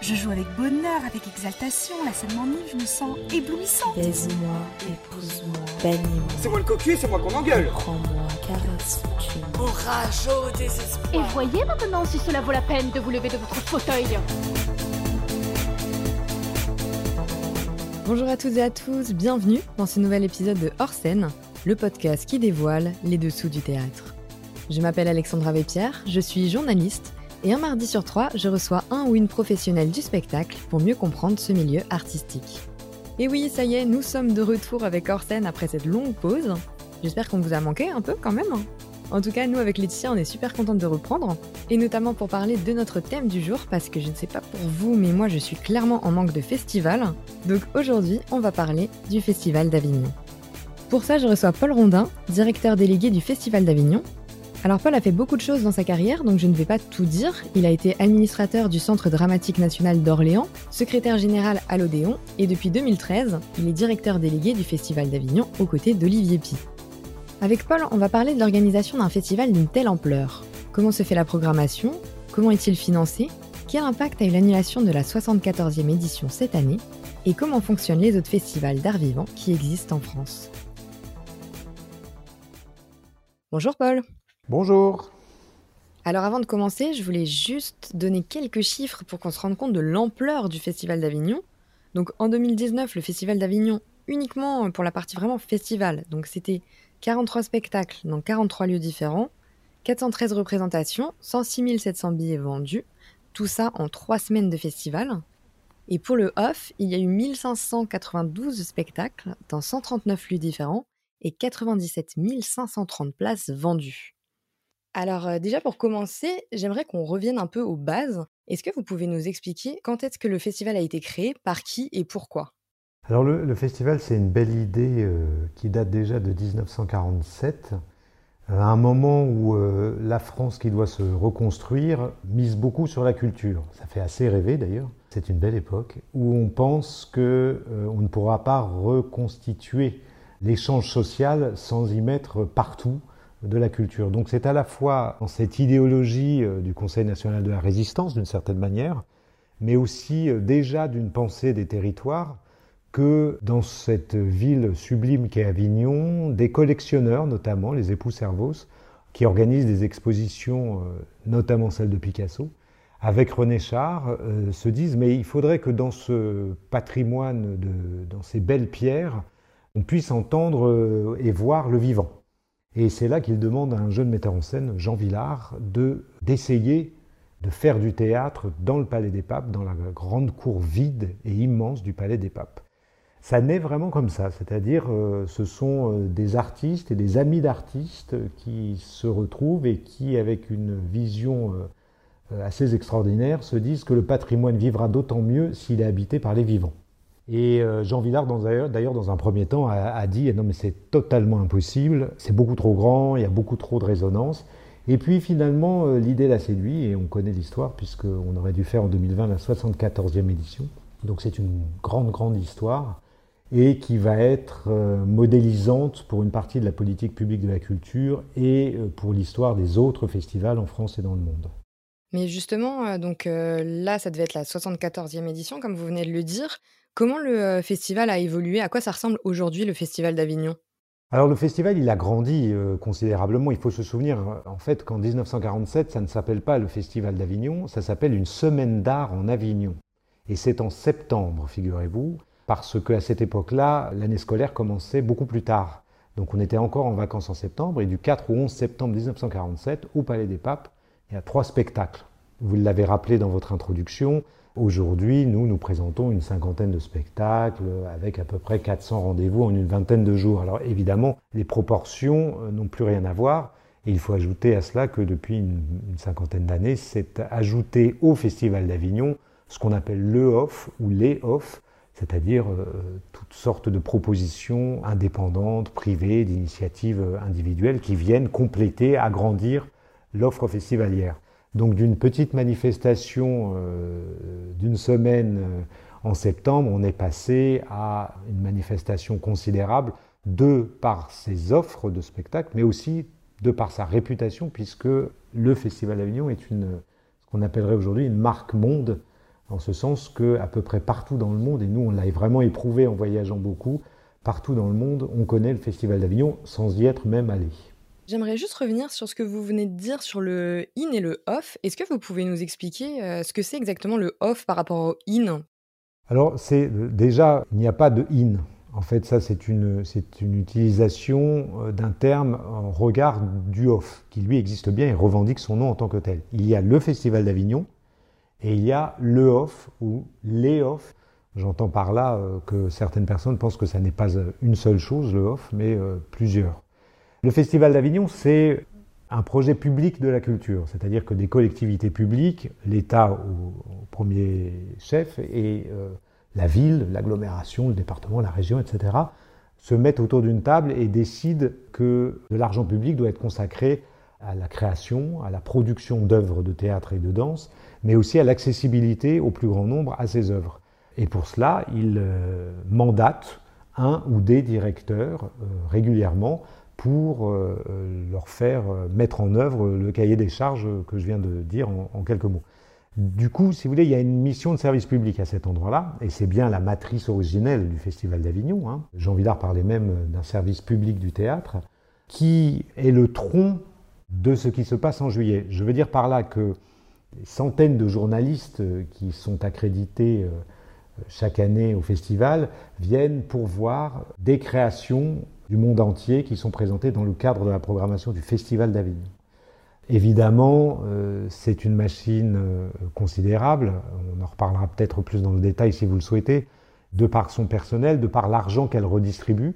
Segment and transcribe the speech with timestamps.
[0.00, 3.96] Je joue avec bonheur, avec exaltation, la scène m'enivre, je me sens éblouissante.
[3.96, 6.28] Baise-moi, épouse-moi, bannis-moi.
[6.40, 7.68] C'est moi le cocu, c'est moi qu'on engueule.
[7.72, 11.14] Prends-moi, caresse, tu Orage au désespoir.
[11.14, 14.06] Et voyez maintenant si cela vaut la peine de vous lever de votre fauteuil.
[18.06, 21.28] Bonjour à toutes et à tous, bienvenue dans ce nouvel épisode de Hors scène,
[21.64, 24.15] le podcast qui dévoile les dessous du théâtre.
[24.68, 27.12] Je m'appelle Alexandra Vépierre, je suis journaliste
[27.44, 30.96] et un mardi sur trois, je reçois un ou une professionnelle du spectacle pour mieux
[30.96, 32.60] comprendre ce milieu artistique.
[33.20, 36.54] Et oui, ça y est, nous sommes de retour avec scène après cette longue pause.
[37.04, 38.64] J'espère qu'on vous a manqué un peu quand même.
[39.12, 41.36] En tout cas, nous avec Laetitia, on est super contente de reprendre,
[41.70, 44.40] et notamment pour parler de notre thème du jour, parce que je ne sais pas
[44.40, 47.14] pour vous, mais moi je suis clairement en manque de festival.
[47.46, 50.12] Donc aujourd'hui, on va parler du Festival d'Avignon.
[50.90, 54.02] Pour ça, je reçois Paul Rondin, directeur délégué du Festival d'Avignon.
[54.66, 56.80] Alors Paul a fait beaucoup de choses dans sa carrière, donc je ne vais pas
[56.80, 57.44] tout dire.
[57.54, 62.70] Il a été administrateur du Centre dramatique national d'Orléans, secrétaire général à l'Odéon, et depuis
[62.70, 66.56] 2013, il est directeur délégué du Festival d'Avignon aux côtés d'Olivier Pi.
[67.40, 70.44] Avec Paul, on va parler de l'organisation d'un festival d'une telle ampleur.
[70.72, 71.92] Comment se fait la programmation?
[72.32, 73.28] Comment est-il financé?
[73.68, 76.78] Quel impact a eu l'annulation de la 74e édition cette année?
[77.24, 80.50] Et comment fonctionnent les autres festivals d'art vivant qui existent en France?
[83.52, 84.02] Bonjour Paul
[84.48, 85.10] Bonjour
[86.04, 89.72] Alors avant de commencer, je voulais juste donner quelques chiffres pour qu'on se rende compte
[89.72, 91.42] de l'ampleur du Festival d'Avignon.
[91.94, 96.62] Donc en 2019, le Festival d'Avignon, uniquement pour la partie vraiment festival, donc c'était
[97.00, 99.30] 43 spectacles dans 43 lieux différents,
[99.82, 102.84] 413 représentations, 106 700 billets vendus,
[103.32, 105.22] tout ça en 3 semaines de festival.
[105.88, 110.86] Et pour le off, il y a eu 1592 spectacles dans 139 lieux différents
[111.20, 114.15] et 97 530 places vendues.
[114.98, 118.24] Alors euh, déjà pour commencer, j'aimerais qu'on revienne un peu aux bases.
[118.48, 121.62] Est-ce que vous pouvez nous expliquer quand est-ce que le festival a été créé, par
[121.62, 122.54] qui et pourquoi?
[123.04, 127.74] Alors le, festival, c'est une belle idée euh, qui date déjà de 1947,
[128.50, 133.02] euh, à un moment où euh, la France qui doit se reconstruire mise beaucoup sur
[133.02, 133.64] la culture.
[133.72, 134.90] Ça fait assez rêver d'ailleurs.
[135.10, 140.00] C'est une belle époque où on pense que euh, on ne pourra pas reconstituer
[140.42, 143.00] l'échange social sans y mettre partout
[143.46, 144.10] de la culture.
[144.10, 148.14] Donc c'est à la fois dans cette idéologie euh, du Conseil national de la résistance
[148.14, 149.04] d'une certaine manière,
[149.60, 152.38] mais aussi euh, déjà d'une pensée des territoires
[152.92, 158.66] que dans cette ville sublime qu'est Avignon, des collectionneurs, notamment les époux Servos,
[159.12, 162.50] qui organisent des expositions, euh, notamment celle de Picasso,
[163.00, 164.16] avec René Char,
[164.52, 167.58] se disent mais il faudrait que dans ce patrimoine,
[168.08, 169.22] dans ces belles pierres,
[169.74, 172.16] on puisse entendre et voir le vivant.
[172.76, 176.94] Et c'est là qu'ils demandent à un jeune metteur en scène, Jean Villard, de d'essayer
[177.42, 181.32] de faire du théâtre dans le Palais des Papes, dans la grande cour vide et
[181.32, 182.60] immense du Palais des Papes.
[183.22, 187.40] Ça naît vraiment comme ça, c'est-à-dire euh, ce sont euh, des artistes et des amis
[187.40, 193.94] d'artistes qui se retrouvent et qui, avec une vision euh, assez extraordinaire, se disent que
[193.94, 196.74] le patrimoine vivra d'autant mieux s'il est habité par les vivants.
[197.28, 201.40] Et euh, Jean Villard, d'ailleurs, dans un premier temps, a, dit non mais c'est totalement
[201.40, 204.46] impossible, c'est beaucoup trop grand, il y a beaucoup trop de résonance.
[204.88, 208.84] Et puis finalement, euh, l'idée l'a séduit et on connaît l'histoire puisqu'on aurait dû faire
[208.84, 210.68] en 2020 la 74e édition.
[211.02, 213.00] Donc c'est une grande, grande histoire
[213.50, 217.58] et qui va être euh, modélisante pour une partie de la politique publique de la
[217.58, 221.48] culture et pour l'histoire des autres festivals en France et dans le monde.
[222.12, 226.22] Mais justement, donc là, ça devait être la 74e édition, comme vous venez de le
[226.22, 226.60] dire.
[226.96, 228.62] Comment le euh, festival a évolué?
[228.62, 230.56] À quoi ça ressemble aujourd'hui le Festival d'Avignon?
[231.10, 233.50] Alors le festival, il a grandi euh, considérablement.
[233.50, 237.14] Il faut se souvenir, euh, en fait, qu'en 1947, ça ne s'appelle pas le Festival
[237.14, 239.74] d'Avignon, ça s'appelle une semaine d'art en Avignon.
[240.30, 245.82] Et c'est en septembre, figurez-vous, parce qu'à cette époque-là, l'année scolaire commençait beaucoup plus tard.
[246.16, 249.88] Donc on était encore en vacances en septembre, et du 4 au 11 septembre 1947,
[249.94, 250.70] au Palais des Papes,
[251.10, 252.06] il y a trois spectacles.
[252.40, 254.24] Vous l'avez rappelé dans votre introduction,
[254.56, 257.64] aujourd'hui, nous, nous présentons une cinquantaine de spectacles
[257.94, 260.40] avec à peu près 400 rendez-vous en une vingtaine de jours.
[260.40, 263.54] Alors évidemment, les proportions euh, n'ont plus rien à voir.
[263.84, 268.66] Il faut ajouter à cela que depuis une, une cinquantaine d'années, c'est ajouté au Festival
[268.66, 269.16] d'Avignon
[269.48, 271.62] ce qu'on appelle le off ou les off,
[271.94, 279.68] c'est-à-dire euh, toutes sortes de propositions indépendantes, privées, d'initiatives euh, individuelles qui viennent compléter, agrandir
[280.14, 281.16] l'offre festivalière.
[281.56, 284.02] Donc d'une petite manifestation euh,
[284.58, 285.62] d'une semaine euh,
[286.04, 289.94] en septembre, on est passé à une manifestation considérable
[290.26, 293.06] de par ses offres de spectacle, mais aussi
[293.40, 296.80] de par sa réputation, puisque le Festival d'Avignon est une,
[297.20, 299.00] ce qu'on appellerait aujourd'hui une marque monde,
[299.48, 302.04] en ce sens que à peu près partout dans le monde, et nous on l'a
[302.10, 303.80] vraiment éprouvé en voyageant beaucoup,
[304.24, 307.48] partout dans le monde, on connaît le Festival d'Avignon sans y être même allé.
[308.08, 311.24] J'aimerais juste revenir sur ce que vous venez de dire sur le in et le
[311.26, 311.58] off.
[311.64, 314.78] Est-ce que vous pouvez nous expliquer euh, ce que c'est exactement le off par rapport
[314.78, 315.42] au in?
[316.08, 318.36] Alors, c'est déjà, il n'y a pas de in.
[318.72, 324.04] En fait, ça, c'est une, c'est une utilisation euh, d'un terme en regard du off,
[324.10, 326.20] qui lui existe bien et revendique son nom en tant que tel.
[326.32, 327.66] Il y a le Festival d'Avignon
[328.40, 330.94] et il y a le off ou les off.
[331.34, 334.78] J'entends par là euh, que certaines personnes pensent que ça n'est pas euh, une seule
[334.78, 335.76] chose, le off, mais
[336.12, 336.62] plusieurs.
[337.26, 338.64] Le Festival d'Avignon, c'est
[339.10, 345.18] un projet public de la culture, c'est-à-dire que des collectivités publiques, l'État au, premier chef
[345.18, 345.66] et
[346.36, 348.92] la ville, l'agglomération, le département, la région, etc.,
[349.58, 353.82] se mettent autour d'une table et décident que de l'argent public doit être consacré
[354.20, 357.50] à la création, à la production d'œuvres de théâtre et de danse,
[357.82, 360.60] mais aussi à l'accessibilité au plus grand nombre à ces œuvres.
[360.96, 363.40] Et pour cela, ils euh, mandatent
[363.76, 366.44] un ou des directeurs euh, régulièrement
[366.76, 367.62] pour euh,
[368.10, 372.02] leur faire mettre en œuvre le cahier des charges que je viens de dire en
[372.02, 372.42] quelques mots.
[372.96, 375.46] Du coup, si vous voulez, il y a une mission de service public à cet
[375.46, 378.70] endroit-là, et c'est bien la matrice originelle du Festival d'Avignon.
[378.70, 378.84] Hein.
[378.94, 381.58] Jean Villard parlait même d'un service public du théâtre,
[382.08, 383.58] qui est le tronc
[384.08, 385.46] de ce qui se passe en juillet.
[385.50, 386.54] Je veux dire par là que
[387.24, 388.62] centaines de journalistes
[388.92, 390.30] qui sont accrédités euh,
[391.08, 392.48] chaque année au festival
[392.80, 397.50] viennent pour voir des créations du monde entier qui sont présentées dans le cadre de
[397.50, 399.04] la programmation du Festival d'Avignon.
[399.88, 403.72] Évidemment, euh, c'est une machine euh, considérable,
[404.16, 406.48] on en reparlera peut-être plus dans le détail si vous le souhaitez,
[406.92, 409.54] de par son personnel, de par l'argent qu'elle redistribue,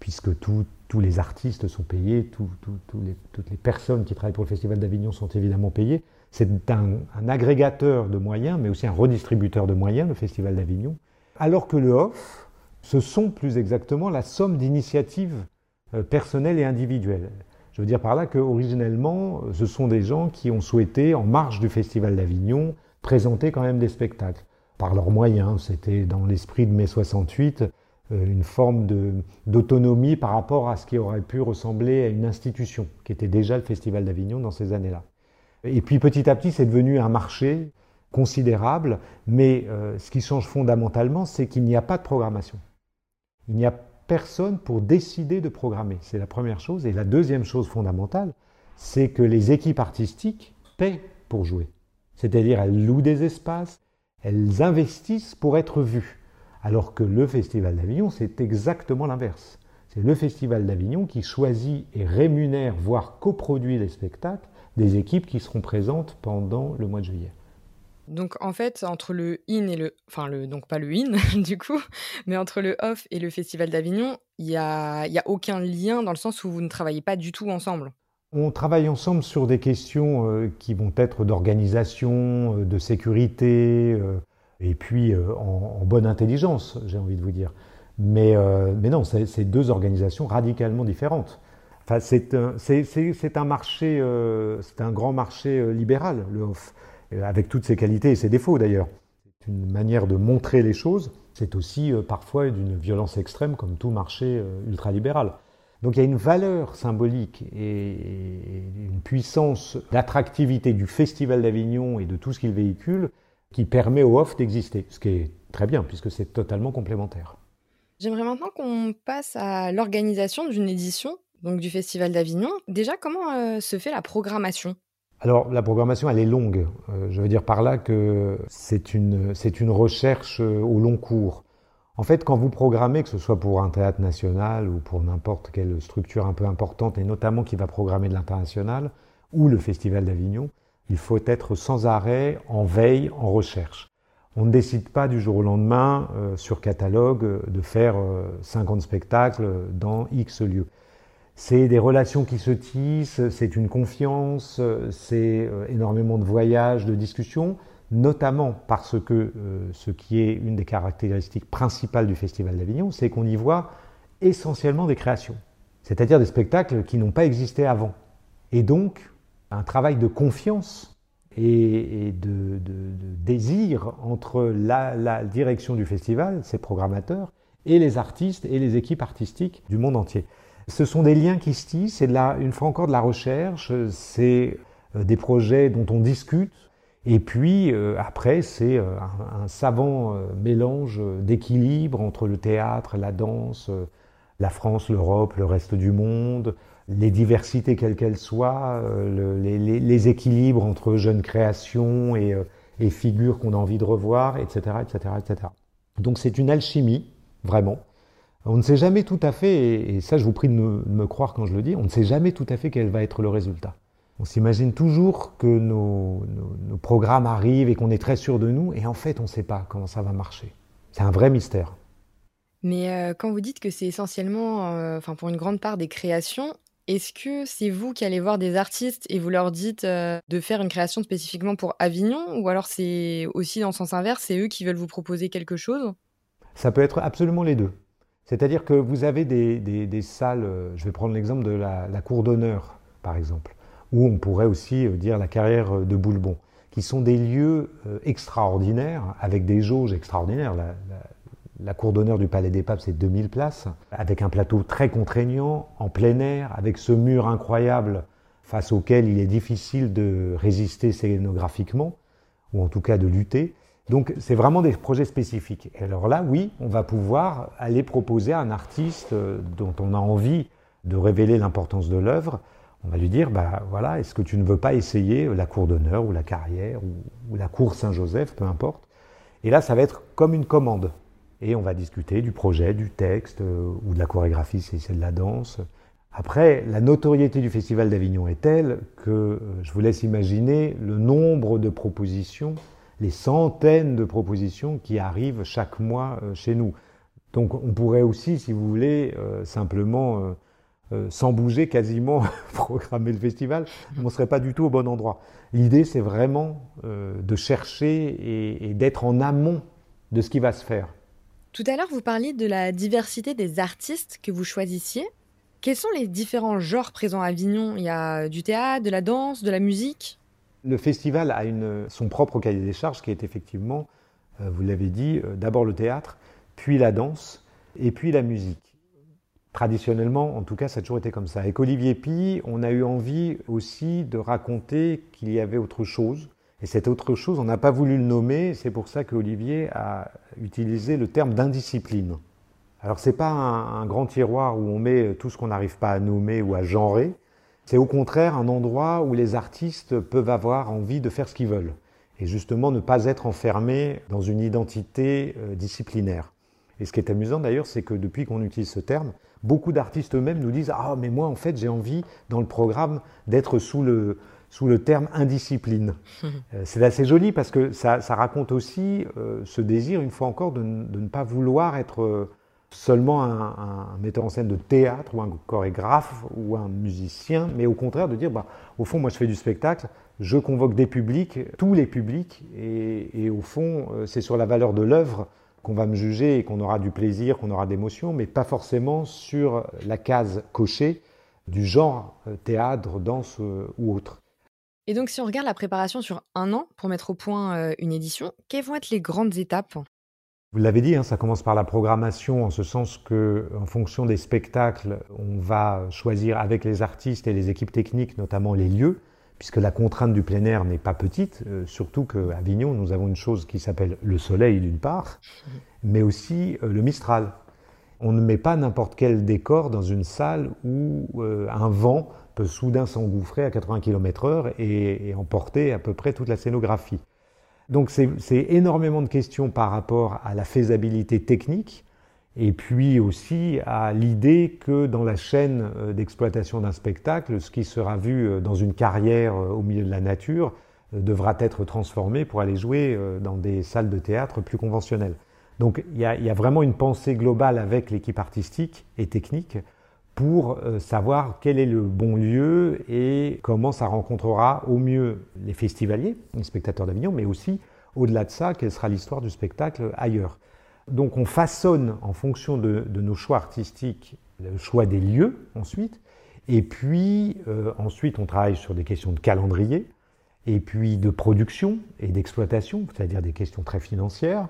[0.00, 0.66] puisque tous
[1.00, 5.70] les artistes sont payés, toutes les personnes qui travaillent pour le Festival d'Avignon sont évidemment
[5.70, 6.02] payées.
[6.32, 6.98] C'est un,
[7.28, 10.96] agrégateur de moyens, mais aussi un redistributeur de moyens, le Festival d'Avignon.
[11.38, 12.41] Alors que le OFF,
[12.82, 15.44] ce sont plus exactement la somme d'initiatives
[15.94, 17.30] euh, personnelles et individuelles.
[17.72, 21.58] Je veux dire par là qu'originellement, ce sont des gens qui ont souhaité, en marge
[21.60, 24.44] du Festival d'Avignon, présenter quand même des spectacles.
[24.76, 27.64] Par leurs moyens, c'était dans l'esprit de mai 68
[28.12, 28.86] euh, une forme
[29.46, 33.56] d'autonomie par rapport à ce qui aurait pu ressembler à une institution, qui était déjà
[33.56, 35.04] le Festival d'Avignon dans ces années-là.
[35.64, 37.70] Et puis petit à petit, c'est devenu un marché
[38.10, 42.58] considérable, mais euh, ce qui change fondamentalement, c'est qu'il n'y a pas de programmation.
[43.48, 43.74] Il n'y a
[44.06, 45.98] personne pour décider de programmer.
[46.00, 46.86] C'est la première chose.
[46.86, 48.34] Et la deuxième chose fondamentale,
[48.76, 51.68] c'est que les équipes artistiques paient pour jouer.
[52.14, 53.80] C'est-à-dire elles louent des espaces,
[54.22, 56.20] elles investissent pour être vues.
[56.62, 59.58] Alors que le Festival d'Avignon, c'est exactement l'inverse.
[59.88, 65.40] C'est le Festival d'Avignon qui choisit et rémunère, voire coproduit les spectacles des équipes qui
[65.40, 67.32] seront présentes pendant le mois de juillet.
[68.08, 71.56] Donc en fait, entre le in et le, enfin le, donc pas le in du
[71.56, 71.80] coup,
[72.26, 76.02] mais entre le off et le Festival d'Avignon, il y a, y a aucun lien
[76.02, 77.92] dans le sens où vous ne travaillez pas du tout ensemble.
[78.34, 84.20] On travaille ensemble sur des questions euh, qui vont être d'organisation, euh, de sécurité, euh,
[84.58, 87.52] et puis en, bonne intelligence, j'ai envie de vous dire.
[87.98, 88.36] Mais,
[88.80, 91.40] mais non, c'est deux organisations radicalement différentes.
[91.82, 94.00] Enfin, c'est un, un, marché,
[94.62, 96.74] c'est un grand marché libéral, le off
[97.22, 98.88] avec toutes ses qualités et ses défauts d'ailleurs.
[99.40, 103.76] C'est une manière de montrer les choses, c'est aussi euh, parfois d'une violence extrême comme
[103.76, 105.34] tout marché euh, ultralibéral.
[105.82, 112.04] Donc il y a une valeur symbolique et une puissance d'attractivité du Festival d'Avignon et
[112.04, 113.10] de tout ce qu'il véhicule
[113.52, 117.36] qui permet au off d'exister, ce qui est très bien puisque c'est totalement complémentaire.
[117.98, 122.50] J'aimerais maintenant qu'on passe à l'organisation d'une édition donc du Festival d'Avignon.
[122.68, 124.76] Déjà, comment euh, se fait la programmation?
[125.22, 126.66] Alors la programmation, elle est longue.
[126.88, 129.32] Euh, je veux dire par là que c'est une,
[129.70, 131.44] recherche euh, au long cours.
[131.96, 135.50] En fait, quand vous programmez, que ce soit pour un théâtre national ou pour n'importe
[135.52, 138.90] quelle structure un peu importante, et notamment qui va programmer de l'international,
[139.32, 140.50] ou le Festival d'Avignon,
[140.90, 143.90] il faut être sans arrêt en veille, en recherche.
[144.34, 147.94] On ne décide pas du jour au lendemain euh, sur catalogue de faire
[148.40, 150.66] 50 spectacles dans X lieux.
[151.34, 154.60] C'est des relations qui se tissent, c'est une confiance,
[154.90, 157.56] c'est euh, énormément de voyages, de discussions,
[157.90, 163.10] notamment parce que euh, ce qui est une des caractéristiques principales du Festival d'Avignon, c'est
[163.10, 163.70] qu'on y voit
[164.20, 165.36] essentiellement des créations,
[165.82, 167.94] c'est-à-dire des spectacles qui n'ont pas existé avant.
[168.52, 169.10] Et donc,
[169.50, 171.00] un travail de confiance
[171.36, 172.60] et, de,
[173.24, 177.32] désir entre la direction du festival, ses programmateurs,
[177.64, 180.26] et les artistes et les équipes artistiques du monde entier.
[180.72, 184.58] Ce sont des liens qui se tissent, c'est une fois encore de la recherche, c'est
[184.94, 186.50] des projets dont on discute.
[187.04, 193.70] Et puis après, c'est un, savant mélange d'équilibre entre le théâtre, la danse,
[194.40, 196.54] la France, l'Europe, le reste du monde,
[196.88, 202.34] les diversités quelles qu'elles soient, les, équilibres entre jeunes créations et,
[202.80, 205.48] et figures qu'on a envie de revoir, etc., etc., etc.
[205.98, 207.10] Donc c'est une alchimie,
[207.44, 207.76] vraiment.
[208.44, 211.32] On ne sait jamais tout à fait, et ça je vous prie de me, croire
[211.32, 213.28] quand je le dis, on ne sait jamais tout à fait quel va être le
[213.28, 213.76] résultat.
[214.18, 216.26] On s'imagine toujours que nos,
[216.82, 219.44] programmes arrivent et qu'on est très sûr de nous, et en fait on ne sait
[219.44, 220.52] pas comment ça va marcher.
[220.90, 221.76] C'est un vrai mystère.
[222.64, 225.88] Mais euh, quand vous dites que c'est essentiellement, euh, enfin pour une grande part des
[225.88, 226.54] créations,
[226.88, 230.40] est-ce que c'est vous qui allez voir des artistes et vous leur dites euh, de
[230.40, 234.38] faire une création spécifiquement pour Avignon ou alors c'est aussi dans le sens inverse, c'est
[234.38, 235.92] eux qui veulent vous proposer quelque chose?
[236.54, 237.72] Ça peut être absolument les deux.
[238.32, 242.78] C'est-à-dire que vous avez des, salles, euh, je vais prendre l'exemple de la, cour d'honneur
[243.02, 243.54] par exemple,
[243.92, 246.38] ou on pourrait aussi euh, dire la carrière de Boulbon,
[246.70, 247.70] qui sont des lieux
[248.06, 250.54] extraordinaires avec des jauges extraordinaires.
[251.60, 255.68] La cour d'honneur du Palais des Papes, c'est 2000 places, avec un plateau très contraignant,
[255.78, 258.04] en plein air, avec ce mur incroyable
[258.44, 261.98] face auquel il est difficile de résister scénographiquement,
[262.54, 263.54] ou en tout cas de lutter.
[263.88, 265.70] Donc c'est vraiment des projets spécifiques.
[265.74, 269.94] Et alors là, oui, on va pouvoir aller proposer à un artiste euh, dont on
[269.94, 270.48] a envie
[270.84, 272.40] de révéler l'importance de l'œuvre,
[272.84, 275.68] on va lui dire, bah voilà, est-ce que tu ne veux pas essayer la cour
[275.68, 278.88] d'honneur ou la carrière ou la cour Saint-Joseph, peu importe.
[279.44, 280.90] Et là, ça va être comme une commande
[281.42, 284.94] et on va discuter du projet, du texte euh, ou de la chorégraphie si c'est
[284.94, 285.58] de la danse.
[286.12, 290.98] Après, la notoriété du Festival d'Avignon est telle que euh, je vous laisse imaginer le
[290.98, 292.54] nombre de propositions,
[293.02, 296.72] les centaines de propositions qui arrivent chaque mois euh, chez nous.
[297.34, 300.36] Donc on pourrait aussi, si vous voulez, simplement,
[301.08, 303.64] sans bouger quasiment, programmer le festival,
[303.98, 305.22] on ne serait pas du tout au bon endroit.
[305.54, 309.62] L'idée, c'est vraiment de chercher et d'être en amont
[310.12, 310.88] de ce qui va se faire.
[311.52, 315.06] Tout à l'heure, vous parliez de la diversité des artistes que vous choisissiez.
[315.60, 317.74] Quels sont les différents genres présents à Avignon?
[317.76, 320.18] Il y a du théâtre, de la danse, de la musique?
[320.64, 321.42] Le festival a
[321.88, 323.88] son propre cahier des charges qui est effectivement,
[324.40, 326.18] euh, vous l'avez dit, euh, d'abord le théâtre,
[326.56, 327.44] puis la danse
[327.76, 328.76] et puis la musique.
[329.52, 331.40] Traditionnellement, en tout cas, ça a toujours été comme ça.
[331.40, 336.30] Avec Olivier Pi, on a eu envie aussi de raconter qu'il y avait autre chose,
[336.62, 340.12] et cette autre chose, on n'a pas voulu le nommer, c'est pour ça qu'Olivier a
[340.40, 342.16] utilisé le terme d'indiscipline.
[342.80, 345.90] Alors ce n'est pas un, grand tiroir où on met tout ce qu'on n'arrive pas
[345.90, 347.14] à nommer ou à genrer,
[347.72, 351.46] c'est au contraire un endroit où les artistes peuvent avoir envie de faire ce qu'ils
[351.46, 351.72] veulent,
[352.20, 356.34] et justement ne pas être enfermés dans une identité euh, disciplinaire.
[356.80, 360.14] Et ce qui est amusant d'ailleurs, c'est que depuis qu'on utilise ce terme, beaucoup d'artistes
[360.14, 363.82] eux-mêmes nous disent Ah, mais moi en fait j'ai envie dans le programme d'être sous
[363.82, 364.18] le,
[364.50, 365.94] sous le terme indiscipline.
[366.54, 370.52] Euh, c'est assez joli parce que ça, raconte aussi euh, ce désir, une fois encore,
[370.52, 372.28] de, ne pas vouloir être
[372.72, 377.74] seulement un, metteur en scène de théâtre ou un chorégraphe ou un musicien, mais au
[377.74, 378.46] contraire de dire, bah,
[378.78, 379.88] au fond, moi je fais du spectacle,
[380.20, 384.72] je convoque des publics, tous les publics, et, et au fond, c'est sur la valeur
[384.72, 385.28] de l'œuvre
[385.62, 389.04] qu'on va me juger et qu'on aura du plaisir, qu'on aura d'émotion, mais pas forcément
[389.04, 391.02] sur la case cochée
[391.48, 393.38] du genre théâtre, danse
[393.78, 394.22] ou autre.
[394.88, 397.74] Et donc, si on regarde la préparation sur un an pour mettre au point euh,
[397.78, 399.78] une édition, quelles vont être les grandes étapes?
[400.54, 404.04] Vous l'avez dit, hein, ça commence par la programmation, en ce sens que, en fonction
[404.04, 409.00] des spectacles, on va choisir avec les artistes et les équipes techniques, notamment les lieux,
[409.38, 413.08] puisque la contrainte du plein air n'est pas petite, euh, surtout qu'à Avignon, nous avons
[413.08, 415.20] une chose qui s'appelle le soleil d'une part,
[415.82, 417.32] mais aussi euh, le Mistral.
[418.00, 422.84] On ne met pas n'importe quel décor dans une salle où un vent peut soudain
[422.84, 426.98] s'engouffrer à 80 km/h et, emporter à peu près toute la scénographie.
[427.72, 431.86] Donc c'est énormément de questions par rapport à la faisabilité technique
[432.36, 437.64] et puis aussi à l'idée que dans la chaîne euh, d'exploitation d'un spectacle, ce qui
[437.64, 440.52] sera vu euh, dans une carrière euh, au milieu de la nature
[440.92, 445.14] devra être transformé pour aller jouer dans des salles de théâtre plus conventionnelles.
[445.58, 449.56] Donc il y, a vraiment une pensée globale avec l'équipe artistique et technique
[450.14, 455.54] pour euh, savoir quel est le bon lieu et comment ça rencontrera au mieux les
[455.54, 457.60] festivaliers, les spectateurs d'Avignon, mais aussi
[457.96, 460.38] au-delà de ça, quelle sera l'histoire du spectacle ailleurs.
[460.88, 466.00] Donc on façonne en fonction de, nos choix artistiques le choix des lieux ensuite,
[466.48, 469.86] et puis euh, ensuite on travaille sur des questions de calendrier,
[470.46, 474.48] et puis de production et d'exploitation, c'est-à-dire des questions très financières,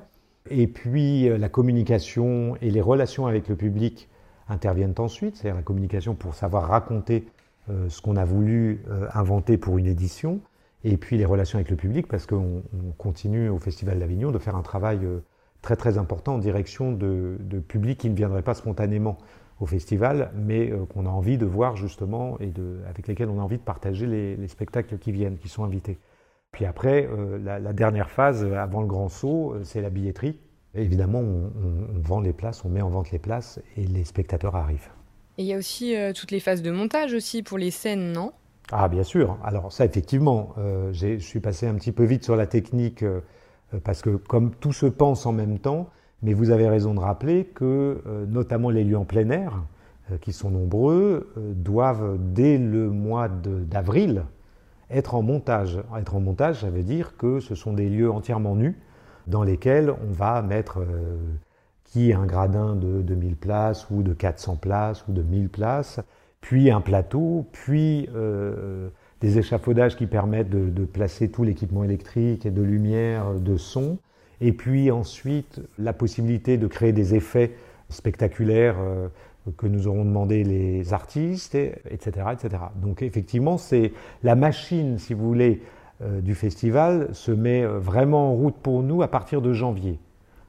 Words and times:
et 0.50 0.66
puis 0.66 1.28
euh, 1.28 1.36
la 1.36 1.48
communication 1.48 2.56
et 2.62 2.70
les 2.70 2.80
relations 2.80 3.26
avec 3.26 3.48
le 3.48 3.56
public 3.56 4.08
interviennent 4.52 4.94
ensuite, 4.98 5.36
c'est-à-dire 5.36 5.56
la 5.56 5.62
communication 5.62 6.14
pour 6.14 6.34
savoir 6.34 6.68
raconter 6.68 7.26
euh, 7.70 7.88
ce 7.88 8.00
qu'on 8.02 8.16
a 8.16 8.24
voulu 8.24 8.82
euh, 8.88 9.06
inventer 9.14 9.56
pour 9.56 9.78
une 9.78 9.86
édition, 9.86 10.40
et 10.84 10.96
puis 10.96 11.16
les 11.16 11.24
relations 11.24 11.58
avec 11.58 11.70
le 11.70 11.76
public, 11.76 12.08
parce 12.08 12.26
qu'on 12.26 12.62
on 12.74 12.90
continue 12.98 13.48
au 13.48 13.58
Festival 13.58 13.98
d'Avignon 13.98 14.32
de 14.32 14.38
faire 14.38 14.56
un 14.56 14.62
travail 14.62 15.04
euh, 15.04 15.20
très 15.60 15.76
très 15.76 15.96
important 15.96 16.34
en 16.34 16.38
direction 16.38 16.92
de, 16.92 17.38
publics 17.68 17.98
qui 17.98 18.10
ne 18.10 18.16
viendraient 18.16 18.42
pas 18.42 18.54
spontanément 18.54 19.16
au 19.60 19.66
festival, 19.66 20.32
mais 20.34 20.72
qu'on 20.92 21.06
a 21.06 21.08
envie 21.08 21.38
de 21.38 21.46
voir 21.46 21.76
justement 21.76 22.36
et 22.40 22.48
de, 22.48 22.80
avec 22.88 23.06
lesquels 23.06 23.28
on 23.28 23.38
a 23.38 23.42
envie 23.42 23.58
de 23.58 23.62
partager 23.62 24.06
les, 24.06 24.34
les 24.34 24.48
spectacles 24.48 24.98
qui 24.98 25.12
viennent, 25.12 25.38
qui 25.38 25.48
sont 25.48 25.62
invités. 25.62 26.00
Puis 26.50 26.64
après, 26.64 27.08
la, 27.44 27.72
dernière 27.72 28.10
phase, 28.10 28.44
avant 28.44 28.80
le 28.80 28.88
grand 28.88 29.08
saut, 29.08 29.54
c'est 29.62 29.80
la 29.80 29.90
billetterie. 29.90 30.40
Évidemment, 30.74 31.20
on, 31.20 32.00
vend 32.00 32.20
les 32.20 32.32
places, 32.32 32.64
on 32.64 32.70
met 32.70 32.80
en 32.80 32.88
vente 32.88 33.10
les 33.10 33.18
places 33.18 33.60
et 33.76 33.84
les 33.84 34.04
spectateurs 34.04 34.56
arrivent. 34.56 34.88
Et 35.36 35.42
il 35.42 35.46
y 35.46 35.52
a 35.52 35.58
aussi 35.58 35.94
euh, 35.96 36.12
toutes 36.12 36.30
les 36.30 36.40
phases 36.40 36.62
de 36.62 36.70
montage 36.70 37.12
aussi 37.12 37.42
pour 37.42 37.58
les 37.58 37.70
scènes, 37.70 38.12
non? 38.12 38.32
Ah 38.70 38.88
bien 38.88 39.02
sûr. 39.02 39.36
Alors 39.44 39.70
ça 39.70 39.84
effectivement, 39.84 40.54
euh, 40.56 40.90
je 40.92 41.18
suis 41.18 41.40
passé 41.40 41.66
un 41.66 41.74
petit 41.74 41.92
peu 41.92 42.04
vite 42.04 42.24
sur 42.24 42.36
la 42.36 42.46
technique 42.46 43.02
euh, 43.02 43.20
parce 43.84 44.00
que 44.00 44.10
comme 44.10 44.54
tout 44.54 44.72
se 44.72 44.86
pense 44.86 45.26
en 45.26 45.32
même 45.32 45.58
temps, 45.58 45.90
mais 46.22 46.32
vous 46.32 46.50
avez 46.50 46.68
raison 46.68 46.94
de 46.94 47.00
rappeler 47.00 47.44
que 47.44 48.00
notamment 48.28 48.70
les 48.70 48.84
lieux 48.84 48.96
en 48.96 49.04
plein 49.04 49.28
air, 49.30 49.64
qui 50.20 50.32
sont 50.32 50.50
nombreux, 50.50 51.32
doivent 51.56 52.16
dès 52.18 52.58
le 52.58 52.90
mois 52.90 53.28
d'avril 53.28 54.24
être 54.88 55.16
en 55.16 55.22
montage. 55.22 55.80
Être 55.98 56.14
en 56.14 56.20
montage, 56.20 56.60
ça 56.60 56.70
veut 56.70 56.84
dire 56.84 57.16
que 57.16 57.40
ce 57.40 57.56
sont 57.56 57.72
des 57.72 57.88
lieux 57.88 58.10
entièrement 58.10 58.54
nus 58.54 58.76
dans 59.26 59.42
lesquels 59.42 59.90
on 59.90 60.12
va 60.12 60.42
mettre 60.42 60.80
euh, 60.80 61.16
qui 61.84 62.12
un 62.12 62.24
gradin 62.24 62.74
de 62.74 63.02
2000 63.02 63.36
places 63.36 63.86
ou 63.90 64.02
de 64.02 64.12
400 64.12 64.56
places 64.56 65.04
ou 65.08 65.12
de 65.12 65.22
1000 65.22 65.48
places, 65.48 66.00
puis 66.40 66.70
un 66.70 66.80
plateau, 66.80 67.46
puis 67.52 68.08
euh, 68.14 68.88
des 69.20 69.38
échafaudages 69.38 69.96
qui 69.96 70.06
permettent 70.06 70.50
de, 70.50 70.84
placer 70.84 71.30
tout 71.30 71.44
l'équipement 71.44 71.84
électrique 71.84 72.46
et 72.46 72.50
de 72.50 72.62
lumière, 72.62 73.34
de 73.34 73.56
son, 73.56 73.98
et 74.40 74.52
puis 74.52 74.90
ensuite 74.90 75.60
la 75.78 75.92
possibilité 75.92 76.56
de 76.56 76.66
créer 76.66 76.92
des 76.92 77.14
effets 77.14 77.52
spectaculaires 77.88 78.76
euh, 78.80 79.08
que 79.56 79.66
nous 79.66 79.86
aurons 79.86 80.04
demandé 80.04 80.44
les 80.44 80.92
artistes, 80.92 81.54
et- 81.54 81.74
etc., 81.90 82.26
etc. 82.32 82.62
Donc 82.76 83.02
effectivement, 83.02 83.58
c'est 83.58 83.92
la 84.22 84.34
machine, 84.34 84.98
si 84.98 85.14
vous 85.14 85.26
voulez, 85.26 85.62
euh, 85.62 85.81
du 86.22 86.34
festival 86.34 87.08
se 87.12 87.30
met 87.30 87.62
euh, 87.62 87.78
vraiment 87.78 88.30
en 88.30 88.34
route 88.34 88.56
pour 88.56 88.82
nous 88.82 89.02
à 89.02 89.08
partir 89.08 89.42
de 89.42 89.52
janvier. 89.52 89.98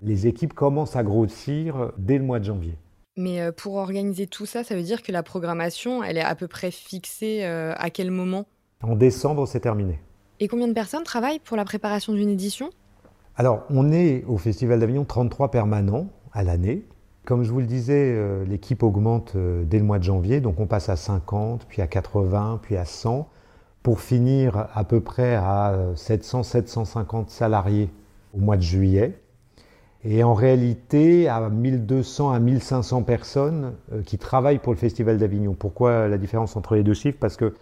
Les 0.02 0.28
équipes 0.28 0.54
commencent 0.54 0.96
à 0.96 1.04
grossir 1.04 1.78
euh, 1.78 1.88
dès 1.98 2.18
le 2.18 2.24
mois 2.24 2.40
de 2.40 2.46
janvier. 2.46 2.78
Mais 3.16 3.42
euh, 3.42 3.52
pour 3.52 3.76
organiser 3.76 4.28
tout 4.28 4.46
ça, 4.46 4.64
ça 4.64 4.76
veut 4.76 4.82
dire 4.82 5.04
que 5.04 5.12
la 5.12 5.24
programmation, 5.24 6.04
elle 6.04 6.18
est 6.18 6.24
à 6.24 6.36
peu 6.36 6.48
près 6.48 6.72
fixée 6.72 7.44
euh, 7.44 7.74
à 7.78 7.90
quel 7.90 8.10
moment? 8.10 8.46
En 8.82 8.96
décembre, 8.96 9.48
c'est 9.48 9.60
terminé. 9.60 10.00
Et 10.40 10.48
combien 10.48 10.68
de 10.68 10.74
personnes 10.74 11.04
travaillent 11.04 11.40
pour 11.40 11.56
la 11.56 11.64
préparation 11.64 12.14
d'une 12.14 12.30
édition? 12.30 12.70
Alors, 13.36 13.64
on 13.70 13.92
est 13.92 14.24
au 14.28 14.38
Festival 14.38 14.80
d'Avignon 14.80 15.06
33 15.06 15.52
permanents 15.52 16.08
à 16.34 16.44
l'année. 16.44 16.86
Comme 17.26 17.44
je 17.44 17.52
vous 17.52 17.62
le 17.62 17.66
disais, 17.66 18.14
euh, 18.16 18.44
l'équipe 18.44 18.84
augmente 18.84 19.34
euh, 19.36 19.64
dès 19.64 19.78
le 19.78 19.86
mois 19.86 19.98
de 19.98 20.04
janvier, 20.04 20.42
donc 20.42 20.60
on 20.60 20.68
passe 20.68 20.90
à 20.90 20.98
50, 20.98 21.66
puis 21.70 21.82
à 21.82 21.88
80, 21.88 22.60
puis 22.62 22.76
à 22.76 22.84
100, 22.84 23.30
pour 23.84 24.00
finir 24.00 24.68
à 24.74 24.84
peu 24.84 25.02
près 25.02 25.36
à 25.36 25.76
700-750 25.96 27.30
salariés 27.30 27.90
au 28.34 28.40
mois 28.40 28.58
de 28.58 28.62
juillet. 28.62 29.20
Et 30.06 30.24
en 30.24 30.34
réalité, 30.34 31.30
à 31.30 31.50
1200 31.50 32.32
à 32.32 32.40
1500 32.40 33.04
personnes 33.04 33.74
euh, 33.94 34.02
qui 34.04 34.18
travaillent 34.18 34.60
pour 34.60 34.74
le 34.74 34.78
Festival 34.78 35.18
d'Avignon. 35.18 35.56
Pourquoi 35.58 36.10
la 36.10 36.18
différence 36.18 36.58
entre 36.58 36.76
les 36.76 36.84
deux 36.84 36.94
chiffres? 36.94 37.18
Parce 37.22 37.38
que 37.38 37.54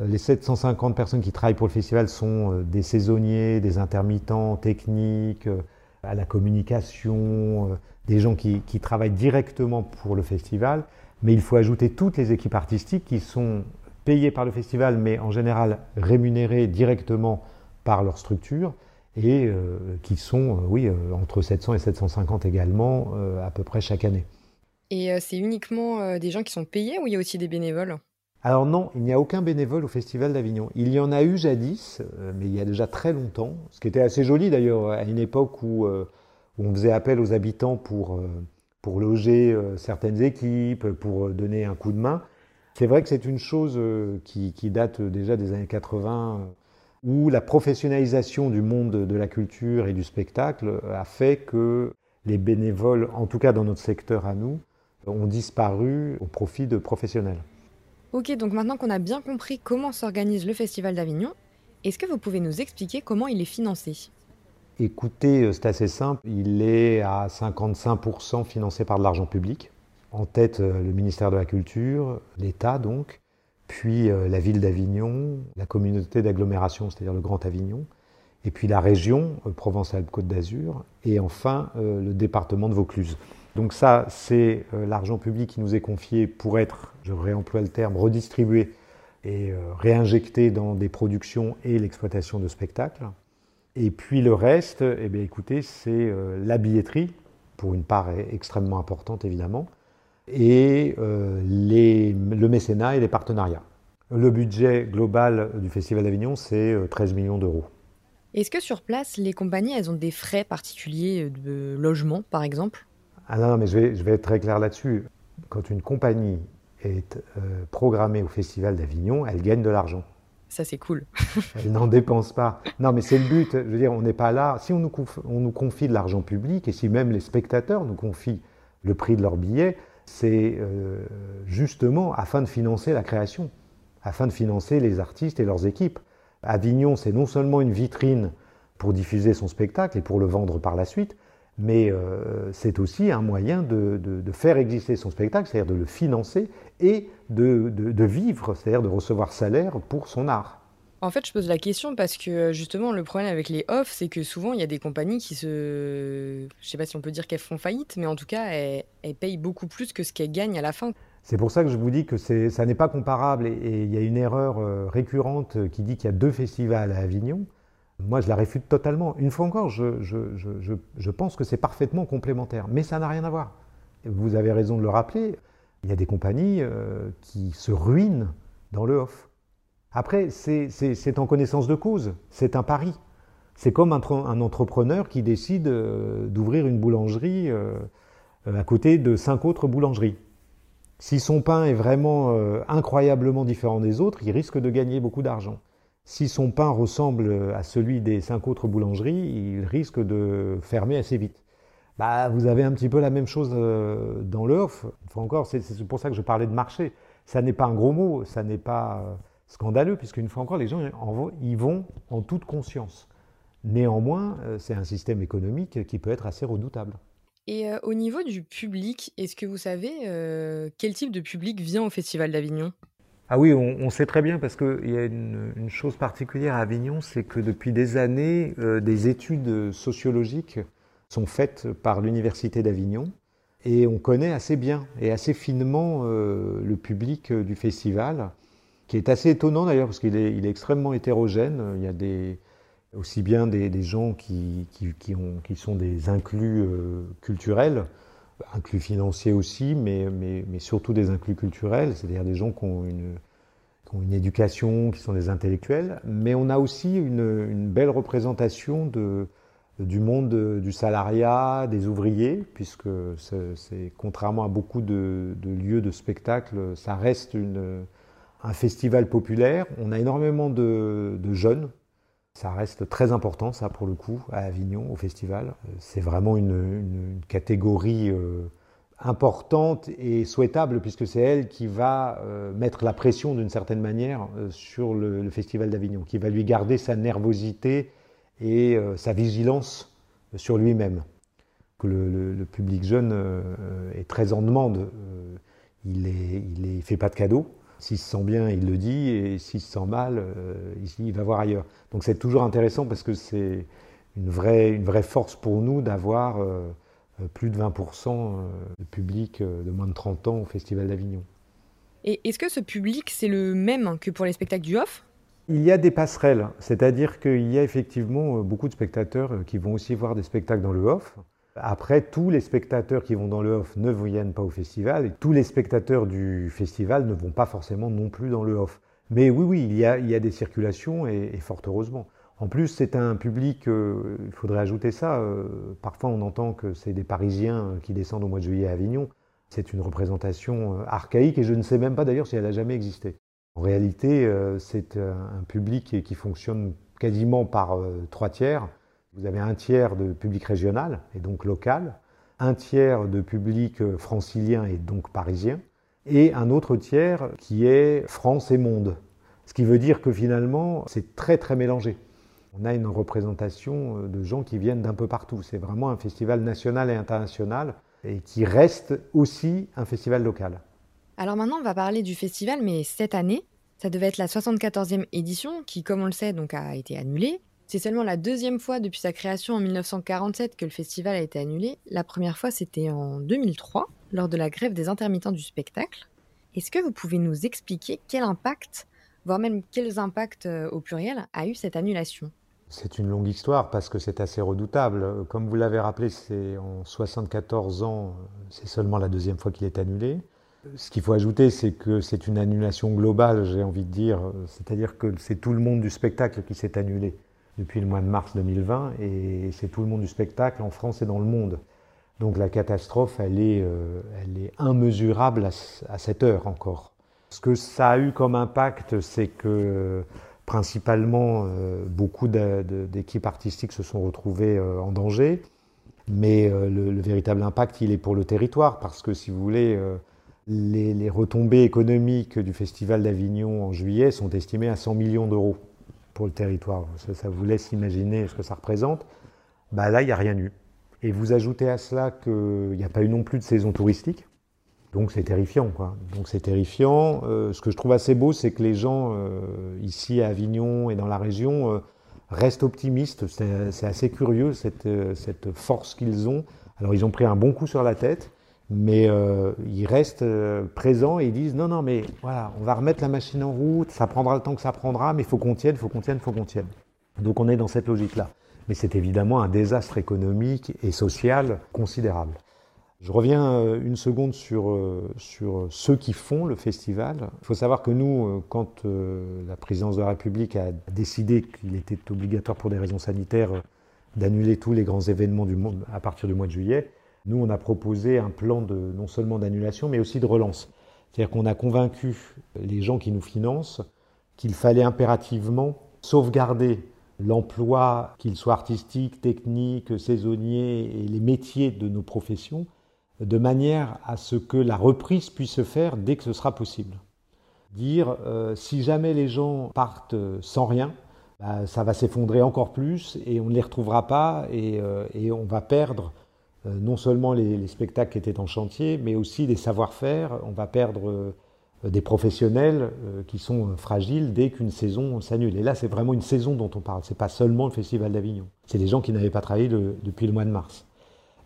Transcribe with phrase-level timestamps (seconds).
[0.00, 4.56] euh, les 750 personnes qui travaillent pour le festival sont euh, des saisonniers, des intermittents
[4.56, 5.60] techniques, euh,
[6.02, 7.74] à la communication, euh,
[8.06, 10.84] des gens qui, qui travaillent directement pour le festival.
[11.22, 13.62] Mais il faut ajouter toutes les équipes artistiques qui sont
[14.04, 17.42] payées par le festival, mais en général rémunérées directement
[17.84, 18.74] par leur structure
[19.16, 23.12] et euh, qui sont, euh, oui, euh, entre 700 et 750 également
[23.44, 24.24] à peu près chaque année.
[24.90, 27.96] Et c'est uniquement des gens qui sont payés ou il y a aussi des bénévoles?
[28.42, 30.68] Alors non, il n'y a aucun bénévole au Festival d'Avignon.
[30.74, 32.02] Il y en a eu jadis,
[32.34, 35.18] mais il y a déjà très longtemps, ce qui était assez joli d'ailleurs, à une
[35.18, 36.06] époque où, où
[36.58, 38.22] on faisait appel aux habitants pour,
[38.82, 42.22] pour loger certaines équipes, pour donner un coup de main.
[42.76, 46.44] C'est vrai que c'est une chose euh, qui, qui date déjà des années 80, euh,
[47.04, 51.92] où la professionnalisation du monde de la culture et du spectacle a fait que
[52.26, 54.58] les bénévoles, en tout cas dans notre secteur à nous,
[55.06, 57.42] ont disparu au profit de professionnels.
[58.12, 61.32] Ok, donc maintenant qu'on a bien compris comment s'organise le Festival d'Avignon,
[61.84, 64.08] est-ce que vous pouvez nous expliquer comment il est financé?
[64.80, 66.20] Écoutez, euh, c'est assez simple.
[66.24, 69.70] Il est à 55% financé par de l'argent public.
[70.14, 73.20] En tête, euh, le ministère de la Culture, l'État donc,
[73.66, 77.84] puis euh, la ville d'Avignon, la communauté d'agglomération, c'est-à-dire le Grand Avignon,
[78.44, 83.18] et puis la région, euh, Provence-Alpes-Côte d'Azur, et enfin le département de Vaucluse.
[83.56, 87.96] Donc ça, c'est l'argent public qui nous est confié pour être, je réemploie le terme,
[87.96, 88.72] redistribué
[89.24, 93.04] et réinjecté dans des productions et l'exploitation de spectacles.
[93.76, 96.12] Et puis le reste, eh bien, écoutez, c'est
[96.44, 97.12] la billetterie,
[97.56, 99.68] pour une part extrêmement importante évidemment,
[100.28, 103.62] et euh, les- le mécénat et les partenariats.
[104.10, 107.64] Le budget global du Festival d'Avignon, c'est euh, 13 millions d'euros.
[108.34, 112.86] Est-ce que sur place, les compagnies, elles ont des frais particuliers de logement, par exemple?
[113.28, 115.04] Ah non, non, mais je vais, je vais être très clair là-dessus.
[115.48, 116.38] Quand une compagnie
[116.82, 120.04] est euh, programmée au Festival d'Avignon, elle gagne de l'argent.
[120.48, 121.04] Ça, c'est cool.
[121.64, 122.60] Elle n'en dépense pas.
[122.78, 123.48] Non, mais c'est le but.
[123.52, 124.56] Je veux dire, on n'est pas là.
[124.60, 127.84] Si on nous, conf- on nous confie de l'argent public et si même les spectateurs
[127.84, 128.40] nous confient
[128.84, 131.04] le prix de leur billet, c'est euh,
[131.46, 133.50] justement afin de financer la création,
[134.02, 135.98] afin de financer les artistes et leurs équipes.
[136.42, 138.32] Avignon, c'est non seulement une vitrine
[138.78, 141.16] pour diffuser son spectacle et pour le vendre par la suite,
[141.58, 144.00] mais euh, c'est aussi un moyen de,
[144.32, 149.32] faire exister son spectacle, c'est-à-dire de le financer et de- de vivre, c'est-à-dire de recevoir
[149.32, 150.63] salaire pour son art.
[151.04, 154.08] En fait, je pose la question parce que justement, le problème avec les offs, c'est
[154.08, 156.48] que souvent, il y a des compagnies qui se.
[156.62, 159.14] Je sais pas si on peut dire qu'elles font faillite, mais en tout cas, elles,
[159.14, 160.92] payent beaucoup plus que ce qu'elles gagnent à la fin.
[161.22, 163.98] C'est pour ça que je vous dis que ça n'est pas comparable et, il y
[163.98, 167.44] a une erreur euh, récurrente qui dit qu'il y a deux festivals à Avignon.
[168.00, 169.14] Moi, je la réfute totalement.
[169.18, 173.52] Une fois encore, je, pense que c'est parfaitement complémentaire, mais ça n'a rien à voir.
[174.06, 175.36] Vous avez raison de le rappeler.
[175.82, 178.32] Il y a des compagnies euh, qui se ruinent
[178.72, 179.28] dans le off.
[179.94, 182.92] Après, c'est en connaissance de cause, c'est un pari.
[183.54, 187.76] C'est comme un, entrepreneur qui décide euh, d'ouvrir une boulangerie euh,
[188.46, 190.16] à côté de cinq autres boulangeries.
[190.98, 195.22] Si son pain est vraiment euh, incroyablement différent des autres, il risque de gagner beaucoup
[195.22, 195.60] d'argent.
[196.04, 201.16] Si son pain ressemble à celui des cinq autres boulangeries, il risque de fermer assez
[201.16, 201.44] vite.
[201.98, 204.84] Bah, vous avez un petit peu la même chose euh, dans le off.
[205.14, 206.92] encore, c'est pour ça que je parlais de marché.
[207.24, 209.14] Ça n'est pas un gros mot, ça n'est pas euh,
[209.54, 210.80] scandaleux, puisqu'une fois encore, les gens
[211.40, 213.08] y vont en toute conscience.
[213.62, 216.94] Néanmoins, c'est un système économique qui peut être assez redoutable.
[217.46, 219.90] Et au niveau du public, est-ce que vous savez
[220.76, 222.72] quel type de public vient au Festival d'Avignon?
[223.30, 227.00] Ah oui, on, sait très bien parce qu'il y a une, chose particulière à Avignon,
[227.00, 230.58] c'est que depuis des années, des études sociologiques
[231.08, 233.12] sont faites par l'Université d'Avignon
[233.64, 238.30] et on connaît assez bien et assez finement le public du festival,
[238.86, 241.74] qui est assez étonnant d'ailleurs parce qu'il est, extrêmement hétérogène.
[241.76, 244.66] Il y a aussi bien des, gens qui,
[244.98, 247.84] qui, ont, qui, sont des inclus euh, culturels,
[248.52, 250.08] inclus financiers aussi, mais,
[250.58, 253.18] surtout des inclus culturels, c'est-à-dire des gens qui ont, une,
[254.12, 258.90] éducation, qui sont des intellectuels, mais on a aussi une, belle représentation
[259.78, 266.72] du monde du salariat, des ouvriers, puisque c'est contrairement à beaucoup de, lieux de spectacle,
[266.74, 267.86] ça reste une,
[268.44, 269.66] un festival populaire.
[269.78, 271.70] On a énormément de, jeunes
[272.36, 275.54] ça reste très important, ça, pour le coup, à Avignon, au festival.
[275.78, 278.50] C'est vraiment une, catégorie euh,
[278.98, 284.26] importante et souhaitable, puisque c'est elle qui va euh, mettre la pression, d'une certaine manière,
[284.36, 287.92] euh, sur le, festival d'Avignon, qui va lui garder sa nervosité
[288.40, 289.94] et sa vigilance
[290.34, 291.04] sur lui-même.
[291.78, 293.14] Que le, public jeune
[293.94, 294.90] est très en demande.
[295.84, 296.02] il
[296.58, 297.46] ne fait pas de cadeaux.
[297.78, 301.22] S'il se sent bien, il le dit, et s'il se sent mal, euh, il va
[301.22, 301.64] voir ailleurs.
[301.90, 303.66] Donc c'est toujours intéressant parce que c'est
[304.16, 306.70] une vraie, une vraie force pour nous d'avoir euh,
[307.34, 308.36] plus de 20%
[308.78, 311.22] de public euh, de moins de 30 ans au Festival d'Avignon.
[312.04, 315.04] Et est-ce que ce public, c'est le même que pour les spectacles du off
[315.46, 319.74] il y a des passerelles, c'est-à-dire qu'il y a effectivement beaucoup de spectateurs qui vont
[319.74, 321.18] aussi voir des spectacles dans le off.
[321.56, 325.12] Après, tous les spectateurs qui vont dans le off ne viennent pas au festival et
[325.12, 328.80] tous les spectateurs du festival ne vont pas forcément non plus dans le off.
[329.10, 332.08] Mais oui, oui, il y a, il y a des circulations et, fort heureusement.
[332.38, 336.74] En plus, c'est un public, euh, il faudrait ajouter ça, euh, parfois on entend que
[336.74, 339.08] c'est des Parisiens qui descendent au mois de juillet à Avignon.
[339.48, 342.52] C'est une représentation euh, archaïque et je ne sais même pas d'ailleurs si elle a
[342.52, 343.16] jamais existé.
[343.54, 347.78] En réalité, c'est un public qui fonctionne quasiment par
[348.10, 348.68] trois tiers.
[349.16, 351.94] Vous avez un tiers de public régional et donc local,
[352.40, 355.60] un tiers de public francilien et donc parisien,
[356.06, 358.96] et un autre tiers qui est France et monde.
[359.46, 361.96] Ce qui veut dire que finalement, c'est très très mélangé.
[362.60, 365.42] On a une représentation euh, de gens qui viennent d'un peu partout.
[365.42, 367.74] C'est vraiment un festival national et international
[368.04, 370.60] et qui reste aussi un festival local.
[371.16, 373.44] Alors maintenant, on va parler du festival, mais cette année,
[373.78, 377.40] ça devait être la 74e édition qui, comme on le sait, donc a été annulée.
[377.66, 381.38] C'est seulement la deuxième fois depuis sa création en 1947 que le festival a été
[381.38, 381.78] annulé.
[381.90, 386.06] La première fois, c'était en 2003, lors de la grève des intermittents du spectacle.
[386.54, 388.86] Est-ce que vous pouvez nous expliquer quel impact,
[389.24, 392.30] voire même quels impacts euh, au pluriel, a eu cette annulation?
[392.68, 395.24] C'est une longue histoire parce que c'est assez redoutable.
[395.28, 398.14] Comme vous l'avez rappelé, c'est en 74 ans,
[398.50, 400.20] c'est seulement la deuxième fois qu'il est annulé.
[400.76, 404.20] Ce qu'il faut ajouter, c'est que c'est une annulation globale, j'ai envie de dire.
[404.46, 407.16] C'est-à-dire que c'est tout le monde du spectacle qui s'est annulé
[407.58, 411.02] depuis le mois de mars 2020 et c'est tout le monde du spectacle en France
[411.02, 411.58] et dans le monde.
[412.20, 415.48] Donc la catastrophe, elle est, euh, elle est immesurable
[415.88, 416.92] à, cette heure encore.
[417.30, 420.04] Ce que ça a eu comme impact, c'est que
[420.46, 425.42] principalement euh, beaucoup d'équipes artistiques se sont retrouvées euh, en danger,
[426.06, 429.80] mais le, le, véritable impact, il est pour le territoire, parce que si vous voulez,
[430.46, 435.56] les retombées économiques du Festival d'Avignon en juillet sont estimées à 100 millions d'euros
[436.14, 436.86] pour le territoire.
[436.96, 439.04] Ça, vous laisse imaginer ce que ça représente.
[439.72, 440.52] Bah là, il n'y a rien eu.
[441.02, 444.24] Et vous ajoutez à cela qu'il n'y a pas eu non plus de saison touristique.
[444.94, 445.96] Donc c'est terrifiant, quoi.
[446.14, 447.22] Donc c'est terrifiant.
[447.24, 450.88] Euh, ce que je trouve assez beau, c'est que les gens euh, ici à Avignon
[450.88, 451.78] et dans la région euh,
[452.30, 453.26] restent optimistes.
[453.26, 456.44] C'est assez curieux cette, cette force qu'ils ont.
[456.78, 458.30] Alors ils ont pris un bon coup sur la tête,
[458.70, 462.74] mais euh, ils restent euh, présents et ils disent non, non, mais voilà, on va
[462.74, 465.38] remettre la machine en route, ça prendra le temps que ça prendra, mais il faut
[465.38, 466.66] qu'on tienne, il faut qu'on tienne, il faut qu'on tienne.
[467.20, 468.30] Donc on est dans cette logique-là.
[468.68, 472.32] Mais c'est évidemment un désastre économique et social considérable.
[473.02, 474.78] Je reviens euh, une seconde sur,
[475.18, 477.28] sur ceux qui font le festival.
[477.42, 481.98] Il faut savoir que nous, quand la présidence de la République a décidé qu'il était
[482.10, 483.50] obligatoire pour des raisons sanitaires
[484.16, 486.90] d'annuler tous les grands événements du monde à partir du mois de juillet,
[487.26, 490.70] nous, on a proposé un plan de, non seulement d'annulation, mais aussi de relance.
[491.12, 493.80] C'est-à-dire qu'on a convaincu les gens qui nous financent
[494.36, 496.84] qu'il fallait impérativement sauvegarder
[497.20, 502.66] l'emploi, qu'il soit artistique, technique, saisonnier, et les métiers de nos professions,
[503.20, 506.96] de manière à ce que la reprise puisse se faire dès que ce sera possible.
[507.72, 510.92] Dire, euh, si jamais les gens partent sans rien,
[511.40, 515.44] bah, ça va s'effondrer encore plus et on ne les retrouvera pas et, euh, on
[515.44, 516.23] va perdre euh,
[516.64, 521.34] non seulement les, spectacles qui étaient en chantier, mais aussi des savoir-faire, on va perdre
[521.82, 522.90] des professionnels
[523.26, 525.56] qui sont fragiles dès qu'une saison s'annule.
[525.56, 528.12] Et là, c'est vraiment une saison dont on parle, ce n'est pas seulement le Festival
[528.12, 530.86] d'Avignon, c'est les gens qui n'avaient pas travaillé depuis le mois de mars.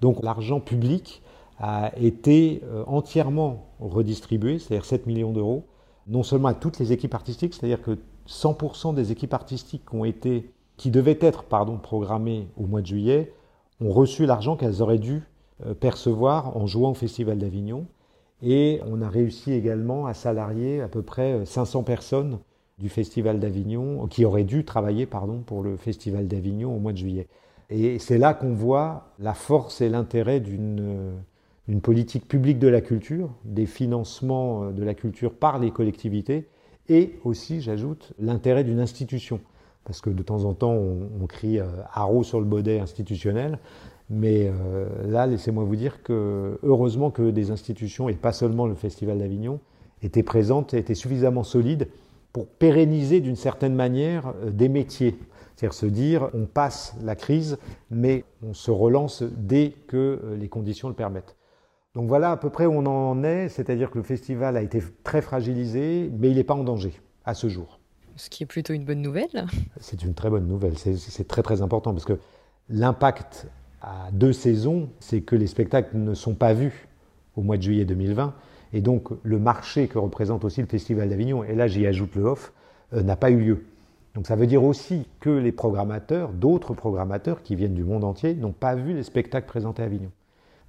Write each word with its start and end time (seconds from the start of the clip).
Donc 0.01 0.23
l'argent 0.23 0.61
public, 0.61 1.23
a 1.59 1.93
été 1.99 2.63
euh, 2.65 2.85
entièrement 2.87 3.67
redistribué, 3.81 4.59
c'est-à-dire 4.59 4.85
7 4.85 5.07
millions 5.07 5.33
d'euros, 5.33 5.67
non 6.07 6.23
seulement 6.23 6.49
à 6.49 6.55
toutes 6.55 6.79
les 6.79 6.93
équipes 6.93 7.15
artistiques, 7.15 7.55
c'est-à-dire 7.55 7.83
que 7.83 7.99
100% 8.29 8.95
des 8.95 9.13
équipes 9.13 9.35
artistiques 9.35 9.83
qui, 9.89 9.97
ont 9.97 10.05
été, 10.05 10.53
qui 10.77 10.91
devaient 10.91 11.19
être 11.21 11.45
pardon, 11.45 11.77
programmées 11.77 12.49
au 12.57 12.67
mois 12.67 12.81
de 12.81 12.87
juillet 12.87 13.33
ont 13.81 13.91
reçu 13.91 14.27
l'argent 14.27 14.57
qu'elles 14.57 14.83
auraient 14.83 14.99
dû 14.99 15.23
euh, 15.67 15.75
percevoir 15.75 16.57
en 16.57 16.67
jouant 16.67 16.91
au 16.91 16.95
Festival 16.95 17.39
d'Avignon. 17.39 17.87
Et 18.43 18.81
on 18.87 19.03
a 19.03 19.09
réussi 19.09 19.53
également 19.53 20.07
à 20.07 20.15
salarier 20.15 20.81
à 20.81 20.89
peu 20.89 21.03
près 21.03 21.45
500 21.45 21.81
euh, 21.81 21.83
personnes 21.83 22.39
du 22.79 22.89
Festival 22.89 23.41
d'Avignon, 23.41 24.07
qui 24.07 24.25
auraient 24.25 24.45
dû 24.45 24.65
travailler 24.65 25.07
pardon, 25.07 25.43
pour 25.45 25.63
le 25.63 25.77
Festival 25.77 26.29
d'Avignon 26.29 26.75
au 26.75 26.79
mois 26.79 26.93
de 26.93 26.99
juillet. 26.99 27.27
Et 27.71 27.99
c'est 27.99 28.19
là 28.19 28.35
qu'on 28.35 28.53
voit 28.55 29.09
la 29.19 29.35
force 29.35 29.81
et 29.81 29.89
l'intérêt 29.89 30.39
d'une 30.39 31.19
une 31.69 31.83
politique 31.83 32.27
publique 32.27 32.59
de 32.59 32.69
la 32.69 32.81
culture, 32.81 33.31
des 33.45 33.67
financements 33.67 34.65
euh, 34.65 34.73
de 34.73 34.83
la 34.83 34.95
culture 34.95 35.35
par 35.35 35.59
les 35.59 35.71
collectivités, 35.71 36.49
et 36.89 37.19
aussi, 37.25 37.61
j'ajoute, 37.61 38.15
l'intérêt 38.19 38.65
d'une 38.65 38.81
institution. 38.81 39.41
Parce 39.89 40.03
que 40.03 40.11
de 40.11 40.23
temps 40.23 40.45
en 40.45 40.53
temps, 40.53 40.75
on, 40.75 41.27
crie 41.27 41.59
euh, 41.59 41.65
haro 41.95 42.23
sur 42.23 42.41
le 42.41 42.45
baudet 42.45 42.79
institutionnel, 42.79 43.59
mais 44.11 44.47
euh, 44.47 44.87
là, 45.07 45.27
laissez-moi 45.27 45.65
vous 45.65 45.77
dire 45.77 46.03
que 46.03 46.59
heureusement 46.63 47.11
que 47.11 47.31
des 47.31 47.51
institutions, 47.51 48.11
et 48.11 48.15
pas 48.15 48.33
seulement 48.33 48.67
le 48.67 48.75
Festival 48.75 49.19
d'Avignon, 49.19 49.61
étaient 50.03 50.23
présentes, 50.23 50.75
étaient 50.75 50.95
suffisamment 50.95 51.43
solides 51.43 51.89
pour 52.35 52.47
pérenniser 52.47 53.21
d'une 53.21 53.35
certaine 53.35 53.75
manière 53.75 54.35
des 54.53 54.69
métiers. 54.69 55.19
C'est-à-dire 55.57 55.75
se 55.75 55.87
dire, 55.87 56.29
on 56.35 56.45
passe 56.45 56.95
la 57.03 57.17
crise, 57.17 57.57
mais 57.91 58.25
on 58.47 58.53
se 58.53 58.71
relance 58.71 59.23
dès 59.23 59.73
que 59.87 60.21
les 60.39 60.49
conditions 60.49 60.89
le 60.89 60.95
permettent. 60.95 61.35
Donc 61.95 62.09
voilà 62.09 62.31
à 62.31 62.37
peu 62.37 62.51
près 62.51 62.67
où 62.67 62.73
on 62.75 62.85
en 62.85 63.25
est, 63.25 63.49
c'est-à-dire 63.49 63.91
que 63.91 63.97
le 63.97 64.05
festival 64.05 64.59
a 64.59 64.63
été 64.63 64.83
très 65.03 65.23
fragilisé, 65.23 66.11
mais 66.19 66.29
il 66.29 66.37
n'est 66.37 66.45
pas 66.45 66.55
en 66.55 66.63
danger 66.63 66.93
à 67.25 67.33
ce 67.33 67.49
jour. 67.49 67.78
Ce 68.19 68.29
qui 68.31 68.43
est 68.43 68.47
plutôt 68.47 68.75
une 68.75 68.85
bonne 68.85 69.01
nouvelle. 69.01 69.47
C'est 69.81 70.03
une 70.03 70.13
très 70.13 70.29
bonne 70.29 70.47
nouvelle, 70.47 70.77
c'est 70.77 71.29
très 71.29 71.43
très 71.43 71.63
important 71.63 71.93
parce 71.93 72.05
que 72.05 72.19
l'impact 72.69 73.47
à 73.81 74.09
deux 74.13 74.33
saisons, 74.33 74.89
c'est 74.99 75.21
que 75.21 75.37
les 75.37 75.47
spectacles 75.47 75.97
ne 75.97 76.15
sont 76.15 76.35
pas 76.35 76.53
vus 76.53 76.89
au 77.37 77.43
mois 77.43 77.57
de 77.57 77.63
juillet 77.63 77.85
2020, 77.85 78.35
et 78.73 78.81
donc 78.81 79.11
le 79.23 79.39
marché 79.39 79.87
que 79.87 79.99
représente 79.99 80.45
aussi 80.45 80.61
le 80.61 80.67
Festival 80.67 81.09
d'Avignon, 81.09 81.45
et 81.45 81.55
là 81.55 81.69
j'y 81.69 81.87
ajoute 81.87 82.17
le 82.17 82.25
off, 82.25 82.53
euh, 82.93 83.03
n'a 83.03 83.15
pas 83.15 83.31
eu 83.31 83.39
lieu. 83.39 83.65
Donc 84.15 84.27
ça 84.27 84.35
veut 84.35 84.49
dire 84.49 84.65
aussi 84.65 85.07
que 85.21 85.31
les 85.31 85.53
programmateurs, 85.53 86.33
d'autres 86.33 86.75
programmateurs 86.75 87.43
qui 87.43 87.55
viennent 87.55 87.75
du 87.75 87.85
monde 87.85 88.03
entier, 88.03 88.35
n'ont 88.35 88.53
pas 88.53 88.75
vu 88.75 88.95
les 88.95 89.05
spectacles 89.05 89.47
présentés 89.47 89.83
à 89.83 89.87
Avignon. 89.87 90.11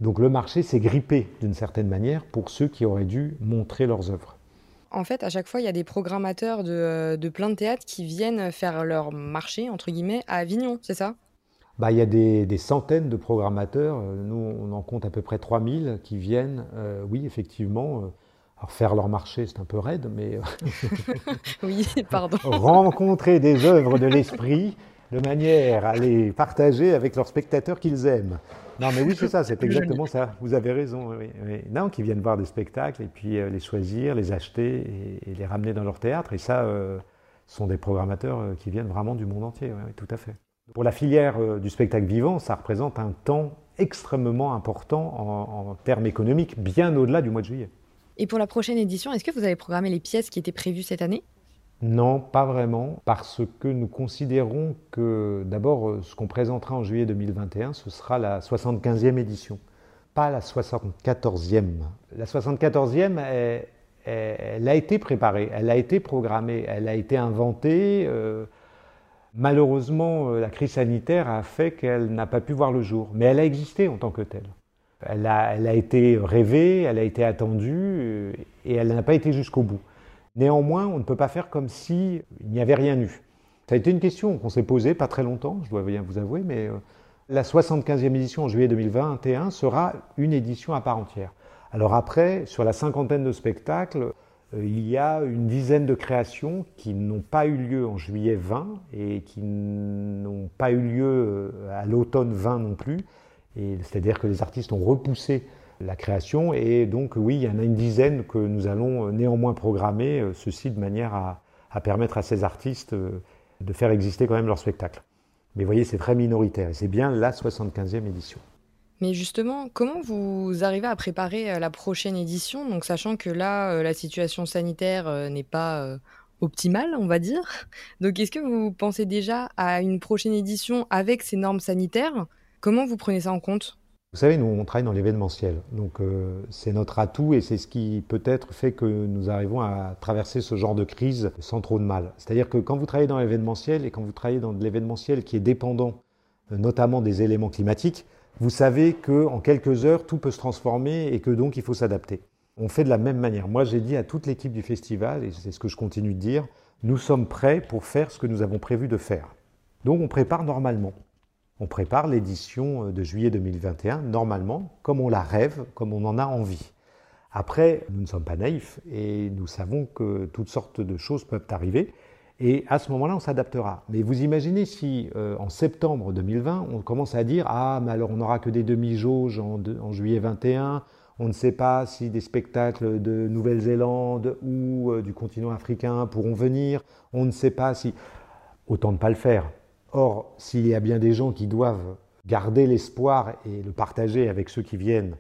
Donc 0.02 0.20
le 0.20 0.30
marché 0.30 0.62
s'est 0.62 0.80
grippé 0.80 1.28
d'une 1.42 1.56
certaine 1.56 1.88
manière 1.88 2.24
pour 2.26 2.50
ceux 2.50 2.68
qui 2.68 2.86
auraient 2.86 3.06
dû 3.06 3.36
montrer 3.42 3.88
leurs 3.88 4.12
œuvres. 4.12 4.39
En 4.92 5.04
fait, 5.04 5.24
à 5.24 5.30
chaque 5.30 5.48
fois, 5.48 5.62
il 5.62 5.66
y 5.66 5.68
a 5.68 5.72
des 5.72 5.84
programmateurs 5.84 6.64
de, 6.64 7.16
de 7.16 7.30
plein 7.30 7.50
de 7.50 7.56
théâtres 7.56 7.86
qui 7.86 8.06
viennent 8.06 8.52
faire 8.52 8.84
leur 8.84 9.12
marché, 9.12 9.70
entre 9.70 9.92
guillemets, 9.92 10.24
à 10.28 10.38
Avignon, 10.38 10.80
c'est 10.82 10.96
ça? 10.96 11.16
Bah, 11.80 11.94
il 11.94 11.98
y 11.98 12.02
a 12.02 12.06
des, 12.06 12.58
centaines 12.58 13.08
de 13.08 13.16
programmateurs, 13.16 14.02
nous 14.02 14.36
on 14.36 14.74
en 14.74 14.82
compte 14.82 15.06
à 15.06 15.10
peu 15.10 15.22
près 15.22 15.38
3000 15.38 16.02
qui 16.04 16.18
viennent, 16.18 16.66
euh, 16.76 17.06
oui 17.10 17.26
effectivement, 17.26 18.02
euh, 18.04 18.68
faire 18.68 18.96
leur 18.96 19.08
marché 19.08 19.46
c'est 19.48 19.62
un 19.62 19.66
peu 19.66 19.80
raide, 19.80 20.12
mais... 20.14 20.36
Euh, 20.36 21.34
oui, 21.64 21.88
pardon. 22.10 22.38
rencontrer 22.44 23.40
des 23.40 23.64
œuvres 23.64 23.98
de 23.98 24.08
l'esprit 24.08 24.76
de 25.12 25.20
manière 25.20 25.86
à 25.86 25.96
les 25.96 26.32
partager 26.32 26.94
avec 26.94 27.16
leurs 27.16 27.28
spectateurs 27.28 27.80
qu'ils 27.80 28.06
aiment. 28.06 28.38
Non, 28.80 28.90
mais 28.96 29.02
oui, 29.02 29.16
c'est 29.18 29.28
ça, 29.28 29.44
c'est 29.44 29.62
exactement 29.64 30.06
ça. 30.06 30.36
Vous 30.40 30.54
avez 30.54 30.72
raison. 30.72 31.12
Non, 31.70 31.90
qui 31.90 32.02
viennent 32.02 32.22
voir 32.22 32.38
des 32.38 32.46
spectacles 32.46 33.04
et 33.04 33.08
puis 33.08 33.38
euh, 33.38 33.50
les 33.50 33.60
choisir, 33.60 34.16
les 34.16 34.32
acheter 34.32 35.20
et, 35.26 35.34
les 35.34 35.46
ramener 35.46 35.74
dans 35.74 35.84
leur 35.84 36.00
théâtre. 36.00 36.34
Et 36.34 36.38
ça, 36.38 36.62
euh, 36.62 37.00
sont 37.46 37.68
des 37.68 37.78
programmateurs 37.78 38.40
euh, 38.40 38.54
qui 38.58 38.70
viennent 38.70 38.88
vraiment 38.88 39.16
du 39.16 39.26
monde 39.26 39.44
entier. 39.44 39.72
Oui, 39.74 39.92
tout 39.96 40.08
à 40.10 40.18
fait. 40.18 40.36
Pour 40.74 40.84
la 40.84 40.92
filière 40.92 41.60
du 41.60 41.70
spectacle 41.70 42.06
vivant, 42.06 42.38
ça 42.38 42.54
représente 42.54 43.00
un 43.00 43.12
temps 43.26 43.54
extrêmement 43.80 44.54
important 44.54 45.16
en, 45.18 45.70
en 45.72 45.76
termes 45.76 46.06
économiques, 46.06 46.60
bien 46.60 46.96
au-delà 46.96 47.24
du 47.24 47.32
mois 47.32 47.42
de 47.42 47.48
juillet. 47.48 47.70
Et 48.18 48.28
pour 48.28 48.38
la 48.38 48.46
prochaine 48.46 48.78
édition, 48.78 49.12
est-ce 49.12 49.24
que 49.24 49.32
vous 49.32 49.44
avez 49.44 49.56
programmé 49.56 49.90
les 49.90 50.00
pièces 50.00 50.30
qui 50.30 50.38
étaient 50.38 50.52
prévues 50.52 50.84
cette 50.84 51.02
année? 51.02 51.24
Non, 51.82 52.20
pas 52.20 52.44
vraiment, 52.44 53.02
parce 53.06 53.42
que 53.60 53.70
nous 53.70 53.88
considérons 53.88 54.76
que 54.92 55.44
d'abord, 55.46 55.90
euh, 55.90 56.02
ce 56.02 56.14
qu'on 56.14 56.28
présentera 56.28 56.76
en 56.76 56.84
juillet 56.84 57.06
2021, 57.06 57.72
ce 57.72 57.90
sera 57.90 58.20
la 58.20 58.42
75e 58.42 59.18
édition, 59.18 59.60
pas 60.14 60.30
la 60.30 60.42
74e. 60.42 61.64
La 62.18 62.26
74e, 62.26 63.18
elle, 64.06 64.68
a 64.68 64.76
été 64.76 65.00
préparée, 65.00 65.50
elle 65.54 65.70
a 65.70 65.78
été 65.78 66.02
programmée, 66.02 66.66
elle 66.68 66.90
a 66.90 66.96
été 66.96 67.16
inventée. 67.16 68.06
Euh, 68.10 68.46
malheureusement, 69.34 70.32
euh, 70.32 70.42
la 70.42 70.50
crise 70.50 70.72
sanitaire 70.72 71.30
a 71.30 71.44
fait 71.44 71.72
qu'elle 71.72 72.08
n'a 72.08 72.26
pas 72.26 72.42
pu 72.42 72.52
voir 72.52 72.74
le 72.74 72.82
jour, 72.82 73.08
mais 73.14 73.24
elle 73.26 73.40
a 73.40 73.46
existé 73.46 73.88
en 73.88 73.96
tant 73.96 74.12
que 74.12 74.24
telle. 74.24 74.50
Elle 75.02 75.26
a, 75.26 75.56
elle 75.56 75.66
a 75.66 75.74
été 75.76 76.20
rêvée, 76.22 76.82
elle 76.82 77.00
a 77.00 77.04
été 77.04 77.24
attendue, 77.24 78.34
et 78.66 78.76
elle 78.76 78.90
n'a 78.90 79.04
pas 79.04 79.14
été 79.14 79.32
jusqu'au 79.32 79.64
bout. 79.64 79.80
Néanmoins, 80.36 80.88
on 80.88 80.98
ne 80.98 81.04
peut 81.04 81.16
pas 81.16 81.28
faire 81.28 81.50
comme 81.50 81.68
s'il 81.68 82.24
n'y 82.44 82.62
avait 82.62 82.76
rien 82.76 83.00
eu. 83.00 83.22
Ça 83.70 83.76
a 83.76 83.78
été 83.78 83.92
une 83.92 84.00
question 84.00 84.38
qu'on 84.40 84.50
s'est 84.50 84.64
posée 84.64 84.96
pas 84.96 85.08
très 85.08 85.22
longtemps, 85.22 85.60
je 85.64 85.70
dois 85.70 85.84
bien 85.84 86.02
vous 86.02 86.18
avouer, 86.18 86.42
mais 86.44 86.68
euh, 86.68 86.74
la 87.30 87.44
75e 87.44 88.16
édition 88.16 88.46
en 88.46 88.48
juillet 88.48 88.68
2021 88.68 89.52
sera 89.52 89.94
une 90.18 90.34
édition 90.34 90.74
à 90.74 90.82
part 90.82 90.98
entière. 90.98 91.34
Alors 91.72 91.94
après, 91.94 92.48
sur 92.48 92.64
la 92.64 92.74
cinquantaine 92.74 93.24
de 93.24 93.32
spectacles, 93.32 94.14
euh, 94.56 94.66
il 94.66 94.90
y 94.90 94.98
a 94.98 95.22
une 95.22 95.46
dizaine 95.46 95.86
de 95.86 95.94
créations 95.94 96.66
qui 96.78 96.96
n'ont 96.96 97.22
pas 97.22 97.46
eu 97.46 97.58
lieu 97.58 97.88
en 97.88 97.98
juillet 97.98 98.34
20 98.34 98.68
et 98.94 99.22
qui 99.22 99.42
n'ont 99.42 100.50
pas 100.58 100.72
eu 100.72 100.80
lieu 100.80 101.06
euh, 101.06 101.80
à 101.80 101.86
l'automne 101.86 102.34
20 102.34 102.60
non 102.60 102.74
plus. 102.74 102.98
C'est-à-dire 103.56 104.20
que 104.20 104.28
les 104.28 104.42
artistes 104.42 104.72
ont 104.72 104.84
repoussé 104.84 105.44
la 105.80 105.96
création. 105.96 106.54
Et 106.54 106.86
donc, 106.86 107.14
oui, 107.16 107.36
il 107.36 107.42
y 107.44 107.48
en 107.48 107.60
a 107.60 107.64
une 107.64 107.76
dizaine 107.76 108.24
que 108.26 108.38
nous 108.38 108.68
allons 108.68 109.08
euh, 109.08 109.12
néanmoins 109.12 109.54
programmer, 109.54 110.20
euh, 110.20 110.34
ceci 110.34 110.72
de 110.72 110.80
manière 110.80 111.14
à, 111.14 111.82
permettre 111.82 112.18
à 112.18 112.22
ces 112.22 112.44
artistes 112.44 112.94
euh, 112.94 113.22
de 113.62 113.74
faire 113.74 113.92
exister 113.92 114.28
quand 114.28 114.34
même 114.34 114.48
leur 114.48 114.60
spectacle. 114.60 115.02
Mais 115.56 115.64
vous 115.64 115.68
voyez, 115.68 115.84
c'est 115.84 115.98
très 115.98 116.16
minoritaire 116.16 116.70
et 116.70 116.74
c'est 116.74 116.88
bien 116.88 117.12
la 117.12 117.32
75e 117.32 118.06
édition. 118.06 118.40
Mais 119.02 119.14
justement, 119.14 119.70
comment 119.72 120.02
vous 120.02 120.64
arrivez 120.64 120.88
à 120.88 120.96
préparer 120.96 121.58
la 121.58 121.70
prochaine 121.70 122.18
édition, 122.18 122.68
donc 122.68 122.84
sachant 122.84 123.16
que 123.16 123.30
là, 123.30 123.82
la 123.82 123.94
situation 123.94 124.46
sanitaire 124.46 125.30
n'est 125.30 125.44
pas 125.44 125.98
optimale, 126.42 126.94
on 127.00 127.08
va 127.08 127.18
dire. 127.18 127.42
Donc, 128.02 128.20
est-ce 128.20 128.32
que 128.32 128.40
vous 128.40 128.72
pensez 128.72 129.06
déjà 129.06 129.50
à 129.56 129.82
une 129.82 130.02
prochaine 130.02 130.34
édition 130.34 130.86
avec 130.90 131.24
ces 131.24 131.38
normes 131.38 131.62
sanitaires? 131.62 132.26
Comment 132.60 132.86
vous 132.86 132.98
prenez 132.98 133.22
ça 133.22 133.32
en 133.32 133.40
compte? 133.40 133.79
Vous 134.12 134.18
savez, 134.18 134.38
nous, 134.38 134.48
on 134.48 134.66
travaille 134.66 134.86
dans 134.86 134.92
l'événementiel. 134.92 135.62
Donc, 135.72 136.02
euh, 136.02 136.42
c'est 136.50 136.74
notre 136.74 136.98
atout 136.98 137.36
et 137.36 137.42
c'est 137.42 137.58
ce 137.58 137.68
qui 137.68 138.04
peut-être 138.08 138.54
fait 138.56 138.72
que 138.72 138.86
nous 138.86 139.30
arrivons 139.30 139.62
à 139.62 139.96
traverser 140.02 140.42
ce 140.42 140.56
genre 140.56 140.74
de 140.74 140.84
crise 140.84 141.32
sans 141.38 141.62
trop 141.62 141.78
de 141.78 141.84
mal. 141.84 142.14
C'est-à-dire 142.18 142.50
que 142.50 142.58
quand 142.58 142.76
vous 142.76 142.88
travaillez 142.88 143.08
dans 143.08 143.20
l'événementiel 143.20 143.86
et 143.86 143.92
quand 143.92 144.02
vous 144.02 144.12
travaillez 144.12 144.40
dans 144.40 144.52
de 144.52 144.64
l'événementiel 144.64 145.24
qui 145.24 145.36
est 145.36 145.40
dépendant 145.40 146.02
euh, 146.52 146.58
notamment 146.58 147.02
des 147.02 147.22
éléments 147.22 147.50
climatiques, 147.50 148.08
vous 148.40 148.50
savez 148.50 148.94
qu'en 148.94 149.42
quelques 149.42 149.86
heures, 149.86 150.08
tout 150.08 150.18
peut 150.18 150.32
se 150.32 150.40
transformer 150.40 151.10
et 151.14 151.20
que 151.20 151.30
donc 151.30 151.56
il 151.56 151.62
faut 151.62 151.76
s'adapter. 151.76 152.22
On 152.58 152.68
fait 152.68 152.84
de 152.84 152.90
la 152.90 152.98
même 152.98 153.20
manière. 153.20 153.48
Moi, 153.48 153.64
j'ai 153.64 153.80
dit 153.80 153.96
à 153.96 154.04
toute 154.04 154.26
l'équipe 154.26 154.52
du 154.52 154.64
festival, 154.64 155.24
et 155.24 155.32
c'est 155.32 155.52
ce 155.52 155.60
que 155.60 155.68
je 155.68 155.76
continue 155.76 156.16
de 156.16 156.20
dire, 156.20 156.48
nous 156.82 156.98
sommes 156.98 157.28
prêts 157.28 157.62
pour 157.62 157.86
faire 157.86 158.10
ce 158.10 158.18
que 158.18 158.28
nous 158.28 158.42
avons 158.42 158.58
prévu 158.58 158.88
de 158.88 158.98
faire. 158.98 159.36
Donc 159.86 160.02
on 160.02 160.08
prépare 160.08 160.44
normalement. 160.44 160.94
On 161.62 161.68
prépare 161.68 162.08
l'édition 162.08 162.90
de 162.92 163.04
juillet 163.04 163.30
2021 163.30 164.02
normalement, 164.02 164.78
comme 164.82 165.02
on 165.02 165.10
la 165.10 165.22
rêve, 165.22 165.66
comme 165.74 165.92
on 165.92 166.06
en 166.06 166.18
a 166.18 166.26
envie. 166.26 166.72
Après, 167.32 167.86
nous 167.92 168.02
ne 168.02 168.06
sommes 168.06 168.24
pas 168.24 168.38
naïfs 168.38 168.80
et 168.90 169.30
nous 169.30 169.46
savons 169.46 169.86
que 169.86 170.26
toutes 170.26 170.50
sortes 170.50 170.82
de 170.82 170.98
choses 170.98 171.26
peuvent 171.26 171.46
arriver. 171.50 171.94
Et 172.40 172.64
à 172.70 172.80
ce 172.80 172.92
moment-là, 172.94 173.18
on 173.18 173.20
s'adaptera. 173.20 173.84
Mais 173.90 174.02
vous 174.02 174.24
imaginez 174.24 174.64
si 174.64 175.10
euh, 175.16 175.36
en 175.38 175.50
septembre 175.50 176.14
2020, 176.14 176.68
on 176.72 176.82
commence 176.82 177.14
à 177.14 177.26
dire 177.26 177.46
Ah, 177.48 177.82
mais 177.84 177.92
alors 177.92 178.10
on 178.12 178.18
n'aura 178.18 178.40
que 178.40 178.50
des 178.50 178.64
demi-jauges 178.64 179.40
en, 179.40 179.60
en, 179.82 179.92
juillet 179.92 180.20
21, 180.20 180.84
on 181.20 181.28
ne 181.28 181.34
sait 181.34 181.52
pas 181.52 181.86
si 181.86 182.10
des 182.10 182.22
spectacles 182.22 183.02
de 183.02 183.28
Nouvelle-Zélande 183.28 184.38
ou 184.42 184.92
euh, 184.92 185.02
du 185.02 185.14
continent 185.14 185.52
africain 185.52 186.08
pourront 186.08 186.34
venir, 186.34 186.82
on 187.12 187.26
ne 187.26 187.32
sait 187.32 187.52
pas 187.52 187.74
si. 187.74 187.94
Autant 188.68 188.94
ne 188.94 188.98
pas 188.98 189.10
le 189.10 189.16
faire. 189.16 189.52
Or, 189.92 190.34
s'il 190.38 190.68
y 190.68 190.76
a 190.76 190.80
bien 190.80 191.00
des 191.00 191.14
gens 191.14 191.32
qui 191.32 191.48
doivent 191.48 191.96
garder 192.26 192.68
l'espoir 192.68 193.34
et 193.46 193.62
le 193.64 193.72
partager 193.72 194.30
avec 194.30 194.50
ceux 194.50 194.62
qui 194.62 194.78
viennent 194.78 195.16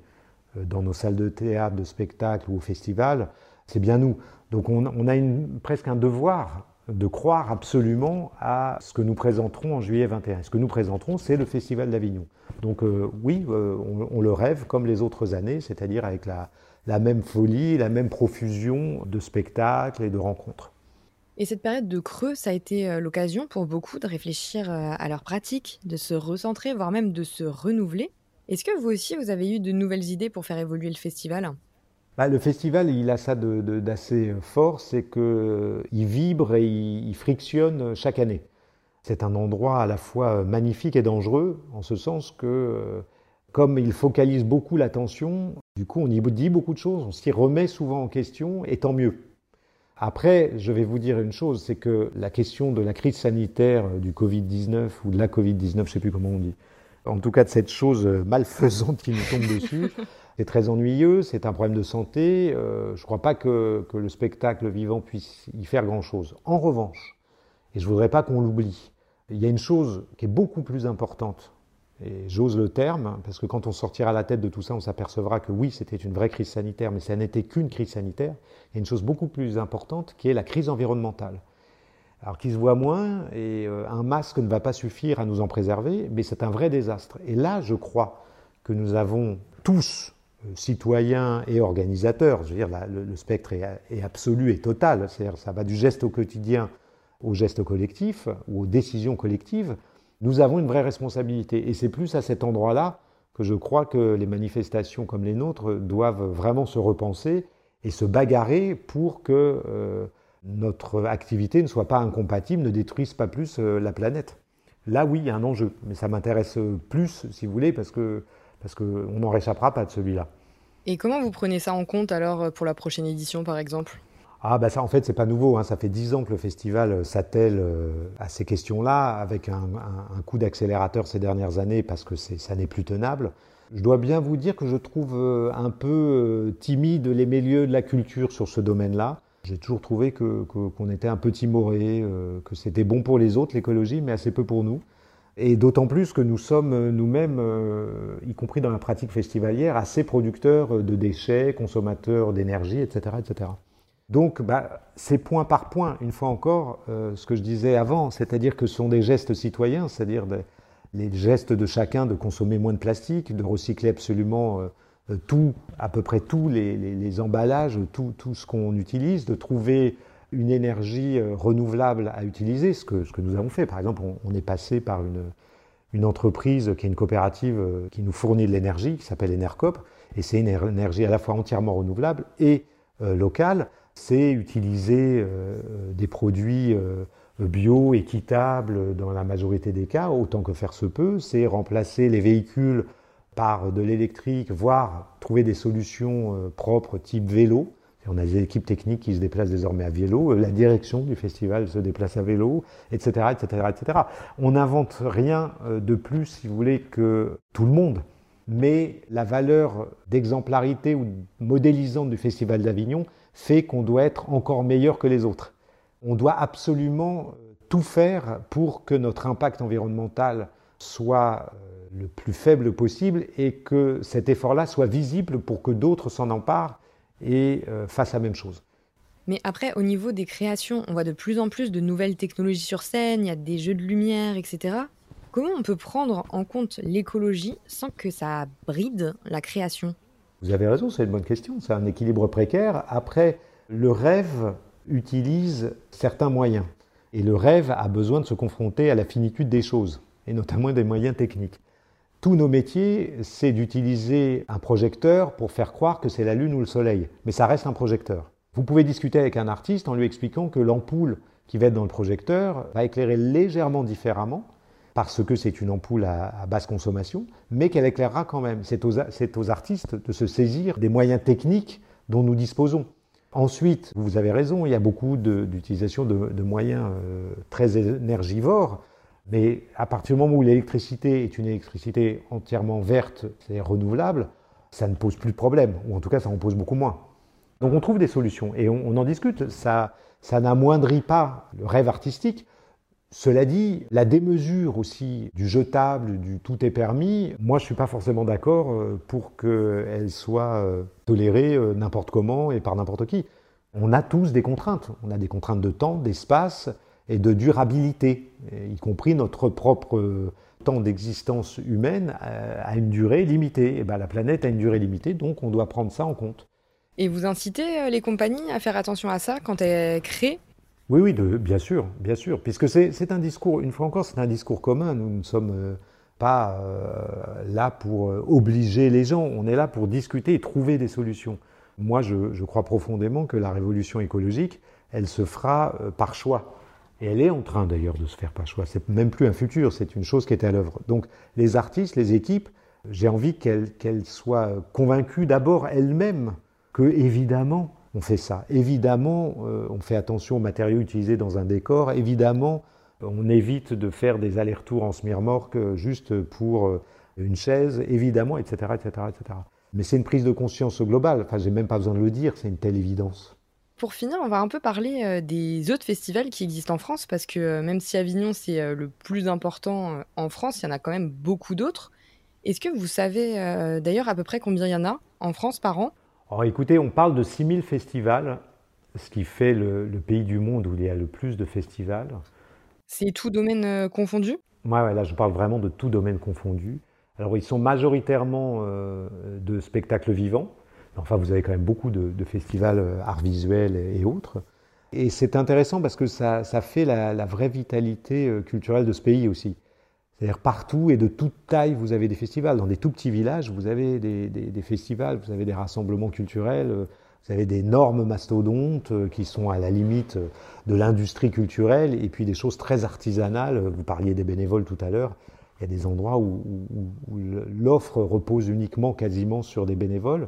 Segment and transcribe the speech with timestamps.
[0.57, 3.29] euh, dans nos salles de théâtre, de spectacle ou au festival,
[3.67, 4.17] c'est bien nous.
[4.51, 5.13] Donc on, a
[5.61, 10.41] presque un devoir de croire absolument à ce que nous présenterons en juillet 21.
[10.43, 12.25] Ce que nous présenterons, c'est le Festival d'Avignon.
[12.63, 13.77] Donc euh, oui, euh,
[14.11, 19.03] on, le rêve comme les autres années, c'est-à-dire avec la, même folie, la même profusion
[19.05, 20.71] de spectacles et de rencontres.
[21.41, 25.07] Et cette période de creux, ça a été euh, l'occasion pour beaucoup de réfléchir à
[25.07, 28.11] leur pratique, de se recentrer, voire même de se renouveler.
[28.49, 31.53] Est-ce que vous aussi, vous avez eu de nouvelles idées pour faire évoluer le festival?
[32.17, 38.19] Bah, le festival, il a ça d'assez fort, c'est qu'il vibre et il, frictionne chaque
[38.19, 38.41] année.
[39.03, 43.01] C'est un endroit à la fois magnifique et dangereux, en ce sens que,
[43.53, 47.31] comme il focalise beaucoup l'attention, du coup, on y dit beaucoup de choses, on s'y
[47.31, 49.28] remet souvent en question, et tant mieux.
[50.01, 53.89] Après, je vais vous dire une chose, c'est que la question de la crise sanitaire
[53.99, 56.55] du Covid-19 ou de la Covid-19, je ne sais plus comment on dit,
[57.05, 59.91] en tout cas de cette chose malfaisante qui nous tombe dessus,
[60.37, 62.53] c'est très ennuyeux, c'est un problème de santé.
[62.55, 66.37] Euh, je ne crois pas que, que, le spectacle vivant puisse y faire grand-chose.
[66.45, 67.17] En revanche,
[67.75, 68.93] et je ne voudrais pas qu'on l'oublie,
[69.29, 71.51] il y a une chose qui est beaucoup plus importante,
[72.03, 74.79] et j'ose le terme, parce que quand on sortira la tête de tout ça, on
[74.79, 78.35] s'apercevra que oui, c'était une vraie crise sanitaire, mais ça n'était qu'une crise sanitaire.
[78.71, 81.41] Il y a une chose beaucoup plus importante qui est la crise environnementale.
[82.21, 85.41] Alors qui se voit moins, et euh, un masque ne va pas suffire à nous
[85.41, 87.17] en préserver, mais c'est un vrai désastre.
[87.25, 88.23] Et là, je crois
[88.63, 90.13] que nous avons tous
[90.45, 92.43] euh, citoyens et organisateurs.
[92.43, 95.09] Je veux dire, le, spectre est, absolu et total.
[95.09, 96.69] C'est-à-dire, ça va du geste au quotidien
[97.21, 99.75] au geste collectif ou aux décisions collectives.
[100.21, 101.69] Nous avons une vraie responsabilité.
[101.69, 102.99] Et c'est plus à cet endroit-là
[103.33, 107.45] que je crois que les manifestations comme les nôtres doivent vraiment se repenser
[107.83, 110.07] et se bagarrer pour que euh,
[110.43, 114.37] notre activité ne soit pas incompatible, ne détruise pas plus euh, la planète.
[114.87, 116.57] Là, oui, il y a un enjeu, mais ça m'intéresse
[116.89, 118.23] plus, si vous voulez, parce que
[118.61, 120.27] parce qu'on n'en réchappera pas de celui-là.
[120.85, 124.01] Et comment vous prenez ça en compte alors pour la prochaine édition par exemple?
[124.41, 125.63] Ah bah ça en fait c'est pas nouveau, hein.
[125.63, 129.67] ça fait dix ans que le festival s'attelle euh, à ces questions-là avec un,
[130.25, 133.31] coup d'accélérateur ces dernières années parce que ça n'est plus tenable.
[133.73, 137.67] Je dois bien vous dire que je trouve euh, un peu euh, timide les milieux
[137.67, 139.21] de la culture sur ce domaine-là.
[139.43, 142.03] J'ai toujours trouvé qu'on que, qu'on était un peu timoré,
[142.43, 144.81] que c'était bon pour les autres l'écologie mais assez peu pour nous.
[145.41, 149.77] Et d'autant plus que nous sommes euh, nous-mêmes, euh, y compris dans la pratique festivalière,
[149.77, 153.51] assez producteurs de déchets, consommateurs d'énergie, etc., etc.
[154.09, 158.09] Donc, bah, c'est point par point, une fois encore, euh, ce que je disais avant,
[158.09, 160.25] c'est-à-dire que ce sont des gestes citoyens, c'est-à-dire
[160.93, 164.61] les gestes de chacun de consommer moins de plastique, de recycler absolument
[165.27, 169.97] tout, à peu près tous les, emballages, tout, ce qu'on utilise, de trouver
[170.31, 173.65] une énergie euh, renouvelable à utiliser, ce que, nous avons fait.
[173.65, 175.31] Par exemple, on, est passé par une,
[175.93, 179.79] une, entreprise qui est une coopérative euh, qui nous fournit de l'énergie, qui s'appelle Enercop,
[180.15, 182.65] et c'est une énergie à la fois entièrement renouvelable et
[183.01, 183.69] euh, locale.
[183.99, 185.59] C'est utiliser euh,
[185.93, 187.05] des produits euh,
[187.39, 191.19] bio, équitables dans la majorité des cas, autant que faire se peut.
[191.19, 192.85] C'est remplacer les véhicules
[193.35, 197.73] par de l'électrique, voire trouver des solutions propres type vélo
[198.09, 201.67] on a des équipes techniques qui se déplacent désormais à vélo, la direction du festival
[201.67, 203.99] se déplace à vélo, etc., etc., etc.
[204.37, 208.01] On n'invente rien euh, de plus, si vous voulez, que tout le monde.
[208.47, 211.05] Mais la valeur d'exemplarité ou
[211.39, 215.53] modélisante du Festival d'Avignon fait qu'on doit être encore meilleur que les autres.
[216.01, 222.33] On doit absolument euh, tout faire pour que notre impact environnemental soit euh, le plus
[222.33, 226.79] faible possible et que cet effort-là soit visible pour que d'autres s'en emparent
[227.21, 228.63] et euh, fasse la même chose.
[229.27, 232.61] Mais après, au niveau des créations, on voit de plus en plus de nouvelles technologies
[232.61, 234.77] sur scène, il y a des jeux de lumière, etc.
[235.31, 239.93] Comment on peut prendre en compte l'écologie sans que ça bride la création?
[240.41, 241.59] Vous avez raison, c'est une bonne question.
[241.59, 242.83] C'est un équilibre précaire.
[242.87, 244.53] Après, le rêve
[244.87, 246.65] utilise certains moyens.
[247.11, 250.71] Et le rêve a besoin de se confronter à la finitude des choses, et notamment
[250.71, 251.59] des moyens techniques.
[252.21, 256.59] Tous nos métiers, c'est d'utiliser un projecteur pour faire croire que c'est la Lune ou
[256.59, 258.31] le Soleil, mais ça reste un projecteur.
[258.53, 261.17] Vous pouvez discuter avec un artiste en lui expliquant que l'ampoule
[261.47, 264.45] qui va être dans le projecteur va éclairer légèrement différemment,
[264.99, 268.65] parce que c'est une ampoule à, basse consommation, mais qu'elle éclairera quand même.
[268.65, 271.79] C'est aux, artistes de se saisir des moyens techniques
[272.09, 272.85] dont nous disposons.
[273.31, 278.83] Ensuite, vous avez raison, il y a beaucoup d'utilisation de, moyens euh, très énergivores,
[279.31, 284.27] mais à partir du moment où l'électricité est une électricité entièrement verte, c'est renouvelable,
[284.69, 286.97] ça ne pose plus de problème, ou en tout cas ça en pose beaucoup moins.
[287.61, 289.47] Donc on trouve des solutions et on, en discute.
[289.47, 292.45] Ça, ça n'amoindrit pas le rêve artistique.
[293.11, 297.75] Cela dit, la démesure aussi du jetable, du tout est permis, moi je ne suis
[297.75, 303.07] pas forcément d'accord euh, pour qu'elle soit euh, tolérée euh, n'importe comment et par n'importe
[303.07, 303.25] qui.
[303.73, 304.91] On a tous des contraintes.
[305.01, 306.69] On a des contraintes de temps, d'espace
[307.07, 310.31] et de durabilité, y compris notre propre
[310.63, 313.77] temps d'existence humaine a une durée limitée.
[313.77, 316.47] Et ben, la planète a une durée limitée, donc on doit prendre ça en compte.
[316.99, 320.39] Et vous incitez les compagnies à faire attention à ça quand elles créent
[320.89, 324.25] oui, oui, bien sûr, bien sûr, puisque c'est un discours, une fois encore, c'est un
[324.25, 324.95] discours commun.
[324.95, 325.75] Nous ne sommes euh,
[326.17, 330.79] pas euh, là pour euh, obliger les gens, on est là pour discuter et trouver
[330.79, 331.37] des solutions.
[331.77, 334.59] Moi, je, crois profondément que la révolution écologique,
[334.91, 336.55] elle se fera par choix.
[336.99, 338.65] Et elle est en train d'ailleurs de se faire par choix.
[338.65, 340.81] C'est même plus un futur, c'est une chose qui est à l'œuvre.
[340.87, 341.05] Donc
[341.37, 342.49] les artistes, les équipes,
[342.89, 346.33] j'ai envie qu'elles soient convaincues d'abord elles-mêmes
[346.73, 348.45] que, évidemment, on fait ça.
[348.49, 351.91] Évidemment, euh, on fait attention aux matériaux utilisés dans un décor.
[351.91, 352.63] Évidemment,
[353.01, 356.81] on évite de faire des allers-retours en semi-remorque juste pour euh,
[357.17, 358.73] une chaise, évidemment, etc.
[358.75, 359.39] etc., etc.
[359.73, 361.21] Mais c'est une prise de conscience globale.
[361.21, 363.35] Enfin, j'ai même pas besoin de le dire, c'est une telle évidence.
[363.77, 367.05] Pour finir, on va un peu parler euh, des autres festivals qui existent en France,
[367.05, 370.79] parce que même si Avignon, c'est le plus important en France, il y en a
[370.79, 371.91] quand même beaucoup d'autres.
[372.43, 373.33] Est-ce que vous savez
[373.81, 375.93] d'ailleurs à peu près combien il y en a en France par an?
[376.31, 378.37] Alors écoutez, on parle de 6000 festivals,
[378.95, 382.09] ce qui fait le, pays du monde où il y a le plus de festivals.
[382.85, 384.37] C'est tout domaine euh, confondu?
[384.63, 386.81] Ouais, ouais, là je parle vraiment de tout domaine confondu.
[387.17, 389.09] Alors ils sont majoritairement euh,
[389.39, 390.53] de spectacles vivants.
[390.97, 394.43] Enfin, vous avez quand même beaucoup de, festivals euh, arts visuels et, autres.
[394.91, 399.55] Et c'est intéressant parce que ça, fait la, vraie vitalité culturelle de ce pays aussi.
[400.19, 402.57] C'est-à-dire partout et de toute taille, vous avez des festivals.
[402.57, 406.85] Dans des tout petits villages, vous avez des, festivals, vous avez des rassemblements culturels, euh,
[407.25, 410.27] vous avez des normes mastodontes euh, qui sont à la limite euh,
[410.67, 413.59] de l'industrie culturelle et puis des choses très artisanales.
[413.69, 415.15] Vous parliez des bénévoles tout à l'heure.
[415.59, 416.43] Il y a des endroits où,
[417.57, 420.27] l'offre repose uniquement quasiment sur des bénévoles.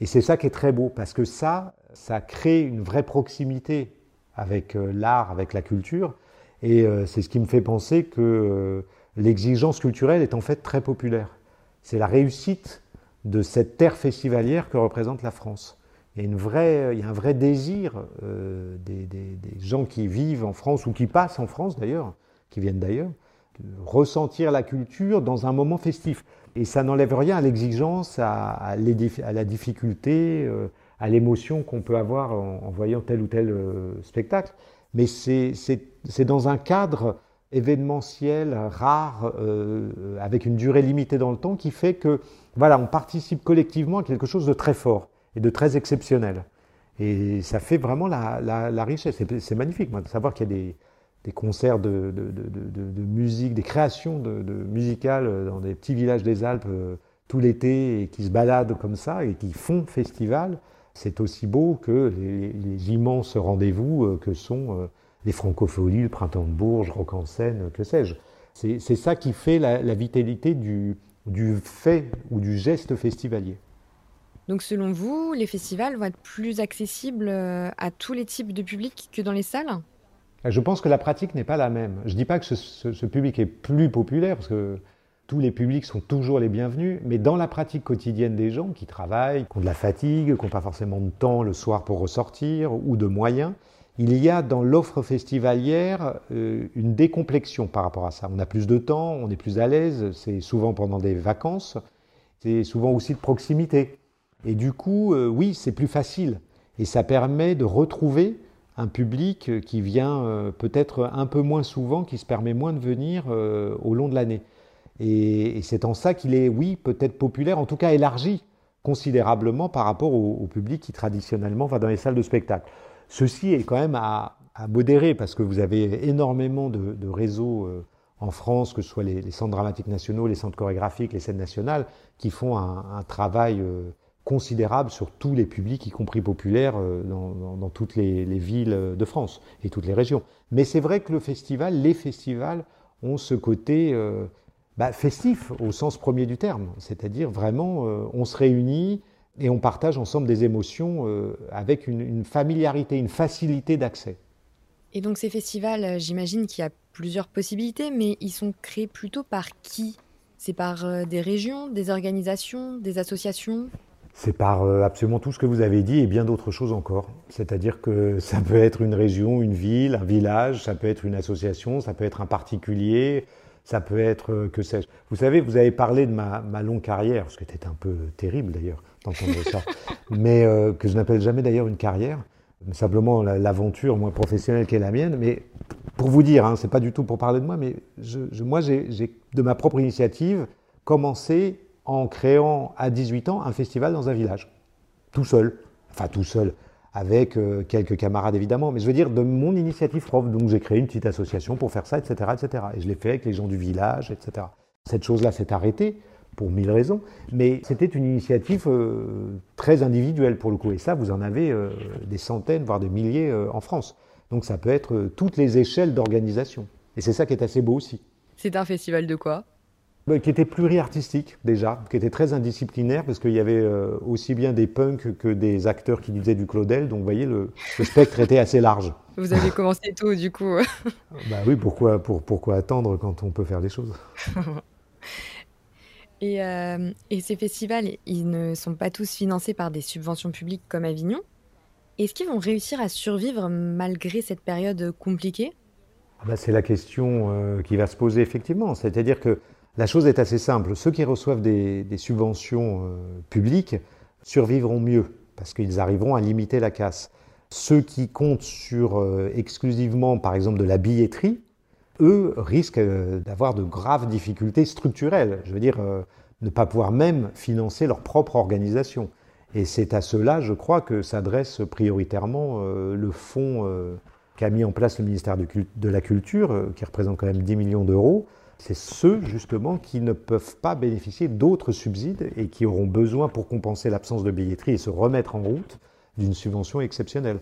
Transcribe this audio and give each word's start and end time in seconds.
Et 0.00 0.06
c'est 0.06 0.20
ça 0.20 0.36
qui 0.36 0.46
est 0.46 0.50
très 0.50 0.70
beau 0.70 0.88
parce 0.88 1.12
que 1.12 1.24
ça, 1.24 1.74
ça 1.94 2.20
crée 2.20 2.60
une 2.60 2.80
vraie 2.80 3.04
proximité 3.04 3.92
avec 4.34 4.74
l'art, 4.74 5.30
avec 5.30 5.52
la 5.52 5.62
culture. 5.62 6.14
Et 6.62 6.84
c'est 7.06 7.22
ce 7.22 7.28
qui 7.28 7.38
me 7.38 7.44
fait 7.44 7.60
penser 7.60 8.04
que 8.04 8.84
l'exigence 9.16 9.80
culturelle 9.80 10.22
est 10.22 10.34
en 10.34 10.40
fait 10.40 10.56
très 10.56 10.80
populaire. 10.80 11.28
C'est 11.82 11.98
la 11.98 12.06
réussite 12.06 12.82
de 13.24 13.42
cette 13.42 13.76
terre 13.76 13.96
festivalière 13.96 14.68
que 14.68 14.76
représente 14.76 15.22
la 15.22 15.30
France. 15.30 15.78
Il 16.16 16.24
y 16.24 16.26
a, 16.26 17.08
un 17.08 17.12
vrai 17.12 17.32
désir 17.32 18.04
euh, 18.22 18.76
des, 18.84 19.38
gens 19.58 19.86
qui 19.86 20.06
vivent 20.06 20.44
en 20.44 20.52
France 20.52 20.84
ou 20.86 20.92
qui 20.92 21.06
passent 21.06 21.38
en 21.38 21.46
France 21.46 21.78
d'ailleurs, 21.78 22.14
qui 22.50 22.60
viennent 22.60 22.78
d'ailleurs, 22.78 23.10
de 23.60 23.68
ressentir 23.84 24.50
la 24.50 24.62
culture 24.62 25.22
dans 25.22 25.46
un 25.46 25.52
moment 25.52 25.78
festif. 25.78 26.24
Et 26.54 26.66
ça 26.66 26.82
n'enlève 26.82 27.14
rien 27.14 27.38
à 27.38 27.40
l'exigence, 27.40 28.18
à, 28.18 28.76
la 28.76 29.44
difficulté, 29.44 30.44
euh, 30.44 30.68
à 30.98 31.08
l'émotion 31.08 31.62
qu'on 31.62 31.80
peut 31.80 31.96
avoir 31.96 32.32
en, 32.32 32.70
voyant 32.70 33.00
tel 33.00 33.22
ou 33.22 33.26
tel 33.26 33.48
euh, 33.50 33.94
spectacle. 34.02 34.52
Mais 34.92 35.06
c'est 35.06 36.24
dans 36.26 36.48
un 36.48 36.58
cadre 36.58 37.16
événementiel, 37.52 38.54
rare, 38.70 39.32
euh, 39.38 39.90
avec 40.20 40.46
une 40.46 40.56
durée 40.56 40.82
limitée 40.82 41.18
dans 41.18 41.30
le 41.30 41.36
temps, 41.36 41.56
qui 41.56 41.70
fait 41.70 41.94
que 41.94 42.20
voilà, 42.56 42.78
on 42.78 42.86
participe 42.86 43.44
collectivement 43.44 43.98
à 43.98 44.02
quelque 44.02 44.26
chose 44.26 44.46
de 44.46 44.52
très 44.52 44.74
fort 44.74 45.08
et 45.36 45.40
de 45.40 45.50
très 45.50 45.76
exceptionnel. 45.76 46.44
Et 46.98 47.40
ça 47.42 47.60
fait 47.60 47.78
vraiment 47.78 48.06
la, 48.06 48.84
richesse. 48.84 49.22
C'est 49.38 49.54
magnifique 49.54 49.90
de 49.90 50.08
savoir 50.08 50.34
qu'il 50.34 50.50
y 50.50 50.52
a 50.52 50.72
des, 51.24 51.32
concerts 51.32 51.78
de, 51.78 52.12
musique, 53.06 53.54
des 53.54 53.62
créations 53.62 54.18
musicales 54.18 55.46
dans 55.46 55.60
des 55.60 55.74
petits 55.74 55.94
villages 55.94 56.22
des 56.22 56.44
Alpes 56.44 56.66
euh, 56.68 56.96
tout 57.28 57.38
l'été 57.38 58.02
et 58.02 58.08
qui 58.08 58.24
se 58.24 58.30
baladent 58.30 58.76
comme 58.78 58.96
ça 58.96 59.24
et 59.24 59.34
qui 59.34 59.52
font 59.52 59.86
festival. 59.86 60.58
C'est 60.94 61.20
aussi 61.20 61.46
beau 61.46 61.78
que 61.80 62.12
les, 62.18 62.90
immenses 62.92 63.38
rendez-vous 63.38 64.04
euh, 64.04 64.18
que 64.18 64.34
sont 64.34 64.88
les 65.24 65.32
francopholies, 65.32 66.02
le 66.02 66.08
printemps 66.08 66.44
de 66.44 66.50
Bourges, 66.50 66.90
Rock 66.90 67.14
en 67.14 67.26
scène, 67.26 67.70
que 67.72 67.84
sais-je. 67.84 68.14
C'est 68.54 68.96
ça 68.96 69.16
qui 69.16 69.32
fait 69.32 69.58
la, 69.58 69.94
vitalité 69.94 70.54
du, 70.54 70.96
du 71.26 71.56
fait 71.56 72.10
ou 72.30 72.40
du 72.40 72.58
geste 72.58 72.96
festivalier. 72.96 73.56
Donc 74.48 74.62
selon 74.62 74.92
vous, 74.92 75.32
les 75.32 75.46
festivals 75.46 75.96
vont 75.96 76.06
être 76.06 76.18
plus 76.18 76.60
accessibles 76.60 77.28
euh, 77.28 77.70
à 77.78 77.90
tous 77.90 78.12
les 78.12 78.24
types 78.24 78.52
de 78.52 78.62
publics 78.62 79.08
que 79.12 79.22
dans 79.22 79.32
les 79.32 79.42
salles? 79.42 79.70
Je 80.44 80.60
pense 80.60 80.80
que 80.80 80.88
la 80.88 80.98
pratique 80.98 81.34
n'est 81.34 81.44
pas 81.44 81.56
la 81.56 81.70
même. 81.70 82.00
Je 82.04 82.12
ne 82.12 82.16
dis 82.16 82.24
pas 82.24 82.40
que 82.40 82.44
ce, 82.44 83.06
public 83.06 83.38
est 83.38 83.46
plus 83.46 83.90
populaire, 83.90 84.36
parce 84.36 84.48
que 84.48 84.78
tous 85.28 85.38
les 85.38 85.52
publics 85.52 85.84
sont 85.84 86.00
toujours 86.00 86.40
les 86.40 86.48
bienvenus, 86.48 87.00
mais 87.04 87.18
dans 87.18 87.36
la 87.36 87.46
pratique 87.46 87.84
quotidienne 87.84 88.34
des 88.34 88.50
gens 88.50 88.70
qui 88.70 88.84
travaillent, 88.84 89.46
qui 89.46 89.56
ont 89.56 89.60
de 89.60 89.66
la 89.66 89.74
fatigue, 89.74 90.36
qui 90.36 90.42
n'ont 90.42 90.50
pas 90.50 90.60
forcément 90.60 91.00
de 91.00 91.10
temps 91.10 91.44
le 91.44 91.52
soir 91.52 91.84
pour 91.84 92.00
ressortir 92.00 92.72
ou 92.72 92.96
de 92.96 93.06
moyens, 93.06 93.52
il 93.98 94.16
y 94.16 94.30
a 94.30 94.40
dans 94.42 94.62
l'offre 94.62 95.02
festivalière 95.02 96.20
euh, 96.30 96.68
une 96.74 96.94
décomplexion 96.94 97.66
par 97.66 97.84
rapport 97.84 98.06
à 98.06 98.10
ça. 98.10 98.30
On 98.32 98.38
a 98.38 98.46
plus 98.46 98.66
de 98.66 98.78
temps, 98.78 99.12
on 99.12 99.28
est 99.28 99.36
plus 99.36 99.58
à 99.58 99.66
l'aise, 99.66 100.12
c'est 100.12 100.40
souvent 100.40 100.72
pendant 100.72 100.98
des 100.98 101.14
vacances, 101.14 101.76
c'est 102.40 102.64
souvent 102.64 102.90
aussi 102.92 103.12
de 103.12 103.18
proximité. 103.18 103.98
Et 104.46 104.54
du 104.54 104.72
coup, 104.72 105.14
euh, 105.14 105.28
oui, 105.28 105.54
c'est 105.54 105.72
plus 105.72 105.88
facile. 105.88 106.40
Et 106.78 106.86
ça 106.86 107.02
permet 107.02 107.54
de 107.54 107.64
retrouver 107.64 108.40
un 108.78 108.86
public 108.86 109.60
qui 109.60 109.82
vient 109.82 110.22
euh, 110.22 110.50
peut-être 110.50 111.10
un 111.12 111.26
peu 111.26 111.42
moins 111.42 111.62
souvent, 111.62 112.02
qui 112.02 112.16
se 112.16 112.24
permet 112.24 112.54
moins 112.54 112.72
de 112.72 112.80
venir 112.80 113.26
au 113.26 113.94
long 113.94 114.08
de 114.08 114.14
l'année. 114.14 114.40
Et, 115.00 115.60
c'est 115.62 115.84
en 115.84 115.92
ça 115.92 116.14
qu'il 116.14 116.34
est, 116.34 116.48
oui, 116.48 116.76
peut-être 116.76 117.18
populaire, 117.18 117.58
en 117.58 117.66
tout 117.66 117.76
cas 117.76 117.92
élargi 117.92 118.42
considérablement 118.82 119.68
par 119.68 119.84
rapport 119.84 120.12
au 120.12 120.46
public 120.48 120.80
qui 120.82 120.92
traditionnellement 120.92 121.66
va 121.66 121.78
dans 121.78 121.86
les 121.86 121.96
salles 121.96 122.16
de 122.16 122.22
spectacle. 122.22 122.68
Ceci 123.12 123.52
est 123.52 123.64
quand 123.64 123.76
même 123.76 123.94
à, 123.94 124.38
modérer 124.70 125.14
parce 125.14 125.34
que 125.34 125.42
vous 125.42 125.58
avez 125.58 126.08
énormément 126.08 126.70
de, 126.70 127.08
réseaux 127.08 127.66
euh, 127.66 127.84
en 128.20 128.30
France, 128.30 128.72
que 128.72 128.80
ce 128.80 128.88
soit 128.88 129.02
les, 129.02 129.30
centres 129.30 129.50
dramatiques 129.50 129.86
nationaux, 129.86 130.26
les 130.26 130.34
centres 130.34 130.56
chorégraphiques, 130.56 131.12
les 131.12 131.20
scènes 131.20 131.36
nationales, 131.36 131.84
qui 132.16 132.30
font 132.30 132.56
un, 132.56 133.02
travail 133.02 133.60
euh, 133.60 133.90
considérable 134.24 134.90
sur 134.90 135.10
tous 135.10 135.34
les 135.34 135.44
publics, 135.44 135.86
y 135.86 135.90
compris 135.90 136.22
populaires, 136.22 136.76
euh, 136.78 137.02
dans, 137.02 137.68
toutes 137.68 137.96
les, 137.96 138.24
villes 138.24 138.94
de 138.96 139.04
France 139.04 139.42
et 139.62 139.68
toutes 139.68 139.84
les 139.84 139.94
régions. 139.94 140.22
Mais 140.50 140.64
c'est 140.64 140.80
vrai 140.80 141.00
que 141.00 141.12
le 141.12 141.20
festival, 141.20 141.82
les 141.82 141.92
festivals 141.92 142.64
ont 143.02 143.18
ce 143.18 143.34
côté 143.34 143.94
bah, 144.78 144.92
festif 144.92 145.52
au 145.60 145.70
sens 145.70 145.98
premier 145.98 146.24
du 146.24 146.38
terme, 146.38 146.68
c'est-à-dire 146.78 147.30
vraiment 147.30 147.82
on 148.14 148.24
se 148.24 148.38
réunit 148.38 149.02
et 149.38 149.48
on 149.50 149.58
partage 149.58 149.98
ensemble 149.98 150.26
des 150.26 150.44
émotions 150.44 151.06
avec 151.50 151.86
une 151.86 152.24
familiarité, 152.24 152.98
une 152.98 153.08
facilité 153.08 153.76
d'accès. 153.76 154.16
Et 154.94 155.00
donc 155.00 155.16
ces 155.16 155.30
festivals, 155.30 155.98
j'imagine 155.98 156.46
qu'il 156.46 156.62
y 156.62 156.66
a 156.66 156.70
plusieurs 156.92 157.28
possibilités, 157.28 157.90
mais 157.90 158.16
ils 158.20 158.30
sont 158.30 158.52
créés 158.62 158.86
plutôt 158.86 159.22
par 159.22 159.48
qui? 159.62 159.96
C'est 160.36 160.52
par 160.52 160.84
euh, 160.84 161.04
des 161.04 161.20
régions, 161.20 161.68
des 161.68 161.90
organisations, 161.90 162.76
des 162.76 162.98
associations? 162.98 163.68
C'est 164.12 164.36
par 164.36 164.64
euh, 164.64 164.82
absolument 164.82 165.18
tout 165.18 165.32
ce 165.32 165.38
que 165.38 165.46
vous 165.46 165.62
avez 165.62 165.82
dit 165.82 166.00
et 166.00 166.06
bien 166.06 166.24
d'autres 166.24 166.50
choses 166.50 166.72
encore. 166.72 167.08
C'est-à-dire 167.28 167.80
que 167.80 168.18
ça 168.18 168.40
peut 168.40 168.56
être 168.56 168.82
une 168.82 168.94
région, 168.94 169.40
une 169.40 169.54
ville, 169.54 169.94
un 169.94 170.04
village, 170.04 170.64
ça 170.64 170.74
peut 170.74 170.88
être 170.88 171.04
une 171.06 171.14
association, 171.14 171.80
ça 171.80 171.94
peut 171.94 172.04
être 172.04 172.20
un 172.20 172.26
particulier, 172.26 173.24
ça 173.64 173.80
peut 173.80 174.00
être 174.00 174.32
euh, 174.32 174.48
que 174.48 174.62
sais-je. 174.62 174.88
Vous 175.10 175.16
savez, 175.16 175.40
vous 175.40 175.56
avez 175.56 175.70
parlé 175.70 176.06
de 176.06 176.12
ma, 176.12 176.42
longue 176.62 176.82
carrière, 176.82 177.30
ce 177.30 177.36
qui 177.36 177.44
était 177.44 177.66
un 177.66 177.76
peu 177.78 177.94
terrible 178.16 178.52
d'ailleurs 178.52 178.82
d'entendre 179.04 179.42
ça, 179.50 179.62
mais 180.10 180.46
que 180.78 180.88
je 180.88 180.94
n'appelle 180.94 181.20
jamais 181.20 181.42
d'ailleurs 181.42 181.66
une 181.66 181.76
carrière. 181.76 182.18
Simplement 182.70 183.24
l'aventure 183.24 183.96
moins 183.96 184.12
professionnelle 184.12 184.66
qu'est 184.66 184.78
la 184.78 184.92
mienne. 184.92 185.16
Mais 185.16 185.42
pour 185.96 186.08
vous 186.08 186.22
dire, 186.22 186.46
hein, 186.46 186.54
c'est 186.56 186.70
pas 186.70 186.78
du 186.78 186.92
tout 186.92 187.02
pour 187.02 187.18
parler 187.18 187.40
de 187.40 187.44
moi, 187.44 187.56
mais 187.56 187.76
je, 187.98 188.44
moi, 188.44 188.60
j'ai 188.60 188.88
de 189.34 189.42
ma 189.42 189.56
propre 189.56 189.80
initiative 189.80 190.46
commencé 190.84 191.60
en 191.84 192.06
créant 192.06 192.74
à 192.76 192.90
18 192.90 193.28
ans 193.28 193.42
un 193.42 193.52
festival 193.52 193.92
dans 193.92 194.08
un 194.08 194.12
village, 194.12 194.48
tout 195.10 195.24
seul, 195.24 195.58
enfin 195.90 196.08
tout 196.08 196.24
seul, 196.24 196.54
avec 196.94 197.36
euh, 197.36 197.62
quelques 197.62 197.96
camarades 197.96 198.34
évidemment, 198.34 198.70
mais 198.70 198.80
je 198.80 198.86
veux 198.86 198.92
dire 198.92 199.10
de 199.10 199.22
mon 199.22 199.56
initiative 199.56 200.04
propre. 200.04 200.28
Donc 200.28 200.48
j'ai 200.48 200.60
créé 200.60 200.78
une 200.78 200.86
petite 200.86 201.06
association 201.06 201.56
pour 201.56 201.72
faire 201.72 201.86
ça, 201.86 201.98
etc., 201.98 202.32
etc. 202.34 202.64
Et 202.76 202.80
je 202.80 202.88
l'ai 202.88 202.94
fait 202.94 203.10
avec 203.10 203.24
les 203.24 203.32
gens 203.32 203.46
du 203.46 203.56
village, 203.56 204.10
etc. 204.10 204.46
Cette 204.88 205.04
chose-là 205.04 205.32
s'est 205.32 205.52
arrêtée 205.52 205.98
pour 206.36 206.50
mille 206.50 206.70
raisons, 206.70 207.00
mais 207.30 207.60
c'était 207.64 207.86
une 207.86 208.04
initiative 208.04 208.64
euh, 208.66 209.38
très 209.56 209.82
individuelle 209.82 210.38
pour 210.38 210.50
le 210.50 210.56
coup. 210.56 210.72
Et 210.72 210.78
ça, 210.78 210.94
vous 210.94 211.10
en 211.10 211.20
avez 211.20 211.50
euh, 211.50 211.70
des 212.06 212.18
centaines, 212.18 212.64
voire 212.64 212.80
des 212.80 212.88
milliers 212.88 213.32
en 213.32 213.60
France. 213.60 213.96
Donc 214.30 214.44
ça 214.44 214.56
peut 214.56 214.70
être 214.70 215.10
toutes 215.14 215.36
les 215.36 215.58
échelles 215.58 215.94
d'organisation. 215.94 216.66
Et 216.96 217.00
c'est 217.00 217.12
ça 217.12 217.26
qui 217.26 217.34
est 217.34 217.42
assez 217.42 217.60
beau 217.60 217.74
aussi. 217.74 218.00
C'est 218.36 218.56
un 218.56 218.64
festival 218.64 219.06
de 219.06 219.14
quoi? 219.14 219.44
Qui 220.08 220.30
était 220.30 220.44
pluriartistique 220.44 221.38
déjà, 221.44 221.84
qui 221.88 221.96
était 221.96 222.10
très 222.10 222.32
indisciplinaire, 222.32 223.04
parce 223.04 223.20
qu'il 223.20 223.30
y 223.30 223.38
avait 223.38 223.64
aussi 224.04 224.34
bien 224.34 224.52
des 224.52 224.66
punks 224.66 225.16
que 225.16 225.28
des 225.28 225.68
acteurs 225.68 226.00
qui 226.00 226.10
disaient 226.10 226.34
du 226.34 226.46
Claudel. 226.46 226.88
Donc 226.88 226.98
vous 226.98 227.04
voyez, 227.04 227.24
le, 227.24 227.52
spectre 227.84 228.18
était 228.18 228.38
assez 228.38 228.60
large. 228.60 228.92
Vous 229.16 229.32
avez 229.32 229.50
commencé 229.50 229.94
tôt 229.94 230.12
du 230.14 230.32
coup. 230.32 230.56
bah 231.30 231.36
oui, 231.46 231.54
pourquoi, 231.54 232.02
pour, 232.02 232.20
pourquoi 232.20 232.56
attendre 232.56 232.96
quand 232.96 233.22
on 233.22 233.30
peut 233.30 233.44
faire 233.44 233.60
des 233.60 233.68
choses? 233.68 233.94
Euh, 236.22 236.92
et, 237.10 237.20
ces 237.20 237.36
festivals, 237.36 237.96
ils 238.06 238.28
ne 238.28 238.54
sont 238.54 238.74
pas 238.74 238.90
tous 238.90 239.12
financés 239.12 239.54
par 239.54 239.70
des 239.70 239.80
subventions 239.80 240.30
publiques 240.30 240.62
comme 240.68 240.84
Avignon? 240.84 241.20
Est-ce 241.98 242.14
qu'ils 242.14 242.28
vont 242.28 242.38
réussir 242.38 242.80
à 242.80 242.88
survivre 242.88 243.48
malgré 243.48 244.22
cette 244.22 244.40
période 244.40 244.92
compliquée? 244.98 245.52
Ah 246.20 246.24
bah, 246.26 246.36
C'est 246.36 246.52
la 246.52 246.62
question 246.62 247.30
euh, 247.30 247.62
qui 247.62 247.76
va 247.76 247.86
se 247.86 247.96
poser 247.96 248.22
effectivement. 248.22 248.74
C'est-à-dire 248.74 249.18
que 249.18 249.40
la 249.76 249.86
chose 249.86 250.06
est 250.06 250.18
assez 250.18 250.38
simple. 250.38 250.76
Ceux 250.76 250.90
qui 250.90 251.04
reçoivent 251.04 251.42
des, 251.42 251.86
subventions 251.96 252.84
euh, 252.84 252.96
publiques 253.30 253.76
survivront 254.22 254.80
mieux 254.80 255.16
parce 255.36 255.54
qu'ils 255.54 255.80
arriveront 255.80 256.14
à 256.14 256.20
limiter 256.20 256.60
la 256.60 256.70
casse. 256.70 257.10
Ceux 257.50 257.80
qui 257.80 258.08
comptent 258.08 258.42
sur 258.42 259.04
exclusivement, 259.34 260.18
par 260.18 260.34
exemple, 260.34 260.58
de 260.58 260.64
la 260.64 260.78
billetterie, 260.78 261.40
eux 262.00 262.34
risquent 262.36 262.78
euh, 262.78 263.20
d'avoir 263.20 263.54
de 263.54 263.62
graves 263.62 264.08
difficultés 264.08 264.64
structurelles. 264.64 265.40
Je 265.44 265.52
veux 265.52 265.60
dire, 265.60 265.76
euh, 265.80 266.02
ne 266.42 266.50
pas 266.50 266.66
pouvoir 266.66 266.92
même 266.92 267.30
financer 267.34 267.86
leur 267.86 268.00
propre 268.00 268.36
organisation. 268.36 269.10
Et 269.54 269.64
c'est 269.64 269.94
à 269.94 270.00
cela, 270.00 270.40
je 270.40 270.52
crois, 270.52 270.80
que 270.80 271.02
s'adresse 271.02 271.60
prioritairement 271.70 272.60
euh, 272.60 272.94
le 272.96 273.10
fonds 273.10 273.68
qu'a 274.36 274.48
mis 274.48 274.64
en 274.64 274.72
place 274.72 274.98
le 274.98 275.04
ministère 275.04 275.36
de 275.36 275.88
la 275.88 276.00
Culture, 276.00 276.72
qui 276.74 276.84
représente 276.84 277.18
quand 277.18 277.26
même 277.26 277.42
10 277.42 277.56
millions 277.56 277.84
d'euros. 277.84 278.26
C'est 278.62 278.74
ceux, 278.74 279.20
justement, 279.22 279.76
qui 279.76 280.00
ne 280.00 280.12
peuvent 280.12 280.56
pas 280.56 280.76
bénéficier 280.76 281.26
d'autres 281.26 281.72
subsides 281.72 282.30
et 282.36 282.48
qui 282.48 282.64
auront 282.64 282.86
besoin, 282.86 283.28
pour 283.28 283.48
compenser 283.48 283.90
l'absence 283.90 284.22
de 284.22 284.30
billetterie 284.30 284.72
et 284.72 284.78
se 284.78 284.88
remettre 284.88 285.34
en 285.34 285.42
route, 285.42 285.78
d'une 286.16 286.34
subvention 286.34 286.80
exceptionnelle 286.80 287.40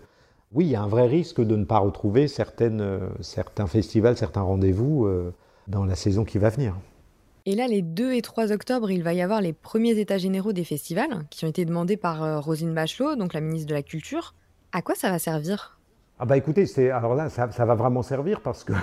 oui, 0.53 0.65
il 0.65 0.71
y 0.71 0.75
a 0.75 0.81
un 0.81 0.87
vrai 0.87 1.07
risque 1.07 1.41
de 1.41 1.55
ne 1.55 1.63
pas 1.63 1.79
retrouver 1.79 2.27
euh, 2.27 3.09
certains 3.21 3.67
festivals, 3.67 4.17
certains 4.17 4.41
rendez-vous 4.41 5.05
euh, 5.05 5.33
dans 5.67 5.85
la 5.85 5.95
saison 5.95 6.25
qui 6.25 6.39
va 6.39 6.49
venir. 6.49 6.75
Et 7.45 7.55
là, 7.55 7.67
les 7.67 7.81
2 7.81 8.13
et 8.13 8.21
3 8.21 8.51
octobre, 8.51 8.91
il 8.91 9.01
va 9.01 9.13
y 9.13 9.21
avoir 9.21 9.41
les 9.41 9.53
premiers 9.53 9.97
états 9.97 10.17
généraux 10.17 10.53
des 10.53 10.65
festivals 10.65 11.25
qui 11.29 11.45
ont 11.45 11.47
été 11.47 11.63
demandés 11.63 11.97
par 11.97 12.21
euh, 12.21 12.39
Rosine 12.39 12.73
Bachelot, 12.73 13.15
donc 13.15 13.33
la 13.33 13.41
ministre 13.41 13.69
de 13.69 13.73
la 13.73 13.81
Culture. 13.81 14.35
À 14.73 14.81
quoi 14.81 14.95
ça 14.95 15.09
va 15.09 15.19
servir? 15.19 15.79
Ah 16.21 16.25
bah 16.25 16.37
écoutez, 16.37 16.65
alors 16.91 17.15
là, 17.15 17.29
ça, 17.29 17.47
va 17.47 17.75
vraiment 17.75 18.03
servir 18.03 18.41
parce 18.41 18.63
que 18.63 18.73